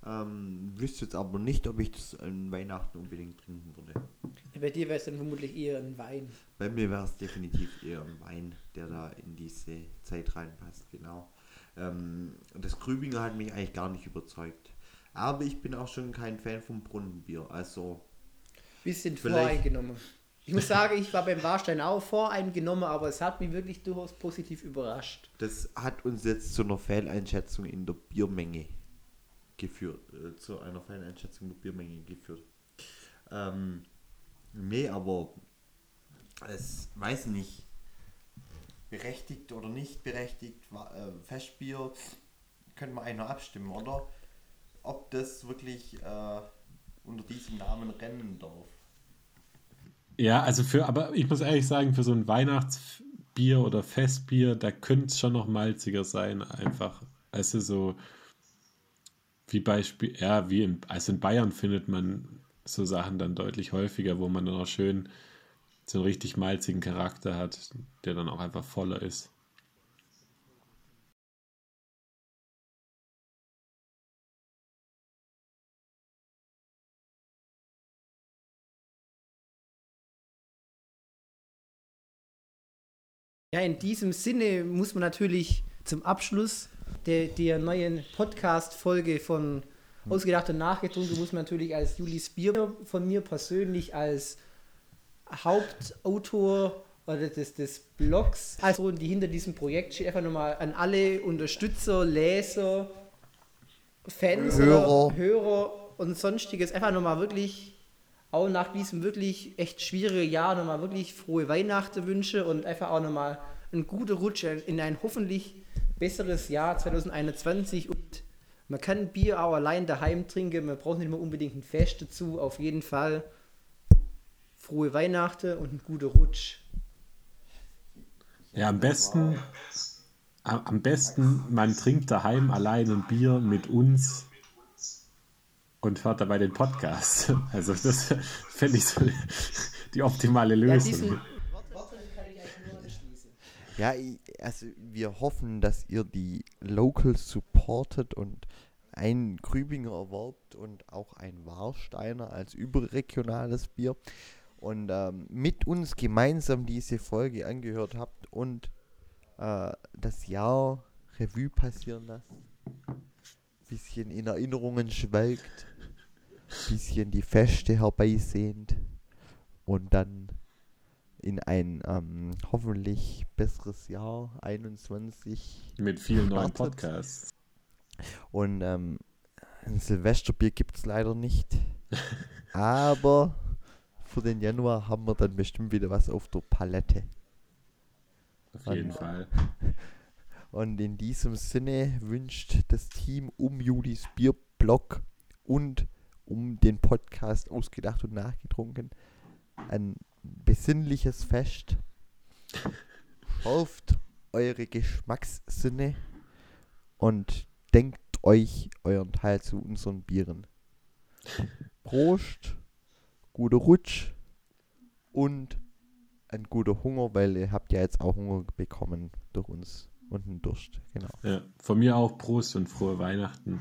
Ähm, 0.04 0.72
wüsste 0.76 1.06
jetzt 1.06 1.14
aber 1.14 1.38
nicht, 1.38 1.68
ob 1.68 1.80
ich 1.80 1.92
das 1.92 2.16
an 2.20 2.52
Weihnachten 2.52 2.98
unbedingt 2.98 3.40
trinken 3.40 3.76
würde. 3.76 3.94
Bei 4.60 4.72
dir 4.72 4.88
wäre 4.88 4.98
es 4.98 5.06
dann 5.06 5.16
vermutlich 5.16 5.56
eher 5.56 5.78
ein 5.78 5.96
Wein. 5.98 6.30
Bei 6.58 6.70
mir 6.70 6.90
wäre 6.90 7.04
es 7.04 7.16
definitiv 7.18 7.84
eher 7.84 8.02
ein 8.02 8.20
Wein, 8.20 8.56
der 8.74 8.88
da 8.88 9.10
in 9.10 9.36
diese 9.36 9.78
Zeit 10.04 10.36
reinpasst, 10.36 10.90
genau. 10.92 11.31
Ähm, 11.78 12.36
das 12.56 12.80
Grübinger 12.80 13.22
hat 13.22 13.36
mich 13.36 13.54
eigentlich 13.54 13.74
gar 13.74 13.90
nicht 13.90 14.06
überzeugt. 14.06 14.72
Aber 15.14 15.44
ich 15.44 15.62
bin 15.62 15.74
auch 15.76 15.88
schon 15.88 16.12
kein 16.12 16.40
Fan 16.40 16.62
vom 16.62 16.82
Brunnenbier. 16.82 17.50
Also, 17.50 18.02
Bisschen 18.84 19.18
voreingenommen. 19.18 19.98
Ich 20.46 20.54
muss 20.56 20.68
sagen, 20.68 20.98
ich 21.00 21.14
war 21.14 21.24
beim 21.24 21.42
Warstein 21.44 21.80
auch 21.82 22.02
voreingenommen, 22.02 22.84
aber 22.84 23.08
es 23.10 23.22
hat 23.22 23.40
mich 23.40 23.52
wirklich 23.52 23.84
durchaus 23.84 24.18
positiv 24.18 24.64
überrascht. 24.64 25.30
das 25.38 25.70
hat 25.76 26.04
uns 26.04 26.24
jetzt 26.24 26.56
zu 26.56 26.64
einer 26.64 26.80
Fehleinschätzung 26.80 27.66
in 27.66 27.86
der 27.86 27.94
Biermenge 27.94 28.66
geführt. 29.58 30.02
Äh, 30.14 30.36
zu 30.36 30.60
einer 30.60 30.82
Fehleinschätzung 30.82 31.50
der 31.50 31.56
Biermenge 31.56 32.02
geführt. 32.04 32.44
Ähm, 33.30 33.84
nee, 34.54 34.90
aber 34.90 35.34
es 36.48 36.90
weiß 36.96 37.28
nicht, 37.28 37.64
berechtigt 38.92 39.52
oder 39.54 39.70
nicht 39.70 40.04
berechtigt, 40.04 40.68
äh, 40.72 41.24
Festbier, 41.24 41.92
können 42.76 42.94
wir 42.94 43.02
einer 43.02 43.30
abstimmen, 43.30 43.72
oder? 43.72 44.08
Ob 44.84 45.10
das 45.12 45.48
wirklich 45.48 45.96
äh, 46.04 46.42
unter 47.06 47.24
diesem 47.24 47.58
Namen 47.58 47.90
rennen 47.90 48.38
darf. 48.38 48.68
Ja, 50.18 50.44
also 50.44 50.64
für, 50.64 50.86
aber 50.88 51.14
ich 51.16 51.28
muss 51.28 51.42
ehrlich 51.42 51.66
sagen, 51.66 51.94
für 51.94 52.04
so 52.04 52.12
ein 52.12 52.28
Weihnachtsbier 52.28 53.62
oder 53.62 53.82
Festbier, 53.82 54.56
da 54.56 54.72
könnte 54.72 55.08
es 55.08 55.20
schon 55.20 55.34
noch 55.34 55.48
malziger 55.48 56.04
sein, 56.04 56.42
einfach. 56.44 57.02
Also 57.32 57.60
so, 57.60 57.96
wie 59.48 59.62
Beispiel, 59.62 60.16
ja, 60.20 60.50
wie 60.50 60.64
in, 60.64 60.82
also 60.90 61.14
in 61.14 61.20
Bayern 61.20 61.52
findet 61.52 61.88
man 61.88 62.42
so 62.66 62.84
Sachen 62.84 63.18
dann 63.20 63.36
deutlich 63.36 63.72
häufiger, 63.72 64.20
wo 64.20 64.28
man 64.28 64.46
dann 64.46 64.56
auch 64.56 64.68
schön 64.68 65.08
so 65.86 66.00
einen 66.00 66.06
richtig 66.06 66.38
malzigen 66.38 66.82
Charakter 66.82 67.36
hat, 67.36 67.72
der 68.06 68.14
dann 68.14 68.30
auch 68.30 68.40
einfach 68.40 68.64
voller 68.64 69.02
ist. 69.02 69.30
Ja, 83.54 83.60
in 83.60 83.80
diesem 83.80 84.14
Sinne 84.14 84.64
muss 84.64 84.94
man 84.94 85.02
natürlich 85.02 85.66
zum 85.84 86.04
Abschluss 86.04 86.70
der, 87.06 87.28
der 87.28 87.60
neuen 87.60 88.06
Podcast-Folge 88.16 89.20
von 89.20 89.64
Ausgedacht 90.08 90.50
und 90.50 90.58
Nachgetrunken, 90.58 91.20
muss 91.20 91.34
man 91.34 91.44
natürlich 91.44 91.76
als 91.76 91.98
Julis 91.98 92.30
Bier 92.30 92.74
von 92.86 93.06
mir 93.06 93.20
persönlich 93.20 93.94
als 93.94 94.38
Hauptautor 95.32 96.84
oder 97.08 97.30
des, 97.30 97.54
des 97.56 97.80
Blogs, 97.80 98.58
also 98.62 98.92
die 98.92 99.08
hinter 99.08 99.28
diesem 99.28 99.56
Projekt 99.56 99.94
steht, 99.94 100.08
einfach 100.08 100.22
nochmal 100.22 100.58
an 100.60 100.74
alle 100.74 101.22
Unterstützer, 101.22 102.06
Leser, 102.06 102.90
Fans, 104.08 104.58
Hörer. 104.58 105.16
Hörer 105.16 106.00
und 106.00 106.18
sonstiges 106.18 106.72
einfach 106.72 106.92
nochmal 106.92 107.20
wirklich 107.20 107.78
auch 108.32 108.48
nach 108.48 108.72
diesem 108.72 109.04
wirklich 109.04 109.60
echt 109.60 109.82
schwierigen 109.82 110.32
Jahr 110.32 110.56
nochmal 110.56 110.82
wirklich 110.82 111.14
frohe 111.14 111.50
Weihnachten 111.50 112.06
wünsche 112.08 112.46
und 112.46 112.66
einfach 112.66 112.90
auch 112.90 113.02
nochmal 113.02 113.40
einen 113.74 113.88
guten 113.88 114.14
Rutsch 114.18 114.44
in 114.44 114.80
ein 114.80 114.98
hoffentlich 115.04 115.56
besseres 116.00 116.50
Jahr 116.50 116.78
2021 116.78 117.90
und 117.90 118.24
man 118.68 118.80
kann 118.80 119.10
Bier 119.10 119.44
auch 119.44 119.54
allein 119.54 119.86
daheim 119.86 120.28
trinken, 120.28 120.66
man 120.66 120.78
braucht 120.78 121.00
nicht 121.00 121.10
mehr 121.10 121.20
unbedingt 121.20 121.58
ein 121.58 121.62
Fest 121.62 122.02
dazu, 122.02 122.40
auf 122.40 122.58
jeden 122.58 122.82
Fall 122.82 123.24
frohe 124.62 124.94
Weihnachten 124.94 125.58
und 125.58 125.70
einen 125.70 125.82
guten 125.84 126.06
Rutsch. 126.06 126.60
Ja, 128.54 128.70
am 128.70 128.80
besten, 128.80 129.40
am 130.44 130.82
besten, 130.82 131.44
man 131.50 131.76
trinkt 131.76 132.12
daheim 132.12 132.52
allein 132.52 132.90
ein 132.90 133.08
Bier 133.08 133.40
mit 133.40 133.68
uns 133.68 134.28
und 135.80 136.04
hört 136.04 136.22
dabei 136.22 136.38
den 136.38 136.54
Podcast. 136.54 137.34
Also 137.52 137.74
das 137.74 138.14
fände 138.50 138.78
ich 138.78 138.86
so 138.86 139.02
die 139.94 140.04
optimale 140.04 140.56
Lösung. 140.56 141.20
Ja, 143.78 143.94
also 144.40 144.68
wir 144.78 145.20
hoffen, 145.20 145.60
dass 145.60 145.86
ihr 145.88 146.04
die 146.04 146.46
Locals 146.60 147.28
supportet 147.28 148.14
und 148.14 148.48
ein 148.92 149.38
Grübinger 149.38 149.92
erworbt 149.92 150.56
und 150.56 150.88
auch 150.90 151.14
ein 151.14 151.46
Warsteiner 151.46 152.32
als 152.32 152.54
überregionales 152.54 153.70
Bier 153.70 153.96
und 154.62 154.90
ähm, 154.92 155.26
mit 155.30 155.66
uns 155.66 155.96
gemeinsam 155.96 156.66
diese 156.68 157.00
Folge 157.00 157.48
angehört 157.48 157.96
habt 157.96 158.32
und 158.32 158.70
äh, 159.40 159.72
das 159.94 160.28
Jahr 160.28 160.84
Revue 161.20 161.50
passieren 161.50 162.06
lasst. 162.06 162.28
Bisschen 163.68 164.12
in 164.12 164.28
Erinnerungen 164.28 164.92
schwelgt, 164.92 165.66
bisschen 166.70 167.10
die 167.10 167.24
Feste 167.24 167.80
herbeisehnt 167.80 168.76
und 169.66 169.94
dann 169.94 170.28
in 171.18 171.40
ein 171.40 171.82
ähm, 171.86 172.32
hoffentlich 172.52 173.26
besseres 173.36 173.88
Jahr 173.88 174.38
21 174.42 175.74
Mit 175.80 176.00
vielen 176.00 176.30
neuen. 176.30 176.52
Podcasts. 176.52 177.32
und 178.32 178.62
ähm, 178.62 179.00
ein 179.66 179.80
Silvesterbier 179.80 180.52
gibt 180.52 180.78
es 180.78 180.86
leider 180.86 181.16
nicht. 181.16 181.58
Aber 182.54 183.36
für 184.12 184.22
den 184.22 184.42
Januar 184.42 184.88
haben 184.90 185.08
wir 185.08 185.16
dann 185.16 185.36
bestimmt 185.36 185.72
wieder 185.72 185.90
was 185.90 186.10
auf 186.10 186.28
der 186.28 186.42
Palette. 186.42 187.04
Auf 188.54 188.66
jeden 188.68 188.92
Und- 188.92 188.98
Fall. 188.98 189.28
Und 190.52 190.82
in 190.82 190.98
diesem 190.98 191.38
Sinne 191.38 191.98
wünscht 192.02 192.60
das 192.68 192.90
Team 192.90 193.32
um 193.38 193.62
Julis 193.62 194.04
Bierblog 194.18 195.02
und 195.46 195.88
um 196.26 196.60
den 196.60 196.78
Podcast 196.78 197.50
ausgedacht 197.50 198.04
und 198.04 198.12
nachgetrunken 198.12 198.90
ein 199.70 199.96
besinnliches 200.24 201.24
Fest. 201.24 201.78
Schärft 203.42 203.98
eure 204.34 204.68
Geschmackssinne 204.68 205.96
und 206.98 207.48
denkt 207.74 208.02
euch 208.22 208.70
euren 208.84 209.14
Teil 209.14 209.42
zu 209.42 209.58
unseren 209.58 210.02
Bieren. 210.02 210.48
Prost, 211.86 212.58
guter 213.34 213.58
Rutsch 213.58 214.14
und 215.12 215.58
ein 216.28 216.44
guter 216.44 216.84
Hunger, 216.84 217.14
weil 217.14 217.36
ihr 217.38 217.52
habt 217.52 217.74
ja 217.74 217.82
jetzt 217.82 218.02
auch 218.02 218.16
Hunger 218.16 218.46
bekommen 218.56 219.12
durch 219.34 219.50
uns 219.50 219.90
und 220.10 220.26
einen 220.26 220.42
Durst. 220.42 220.82
Genau. 220.94 221.10
Ja, 221.24 221.42
von 221.58 221.80
mir 221.80 221.96
auch 221.96 222.18
Prost 222.18 222.56
und 222.56 222.68
frohe 222.68 223.00
Weihnachten. 223.00 223.60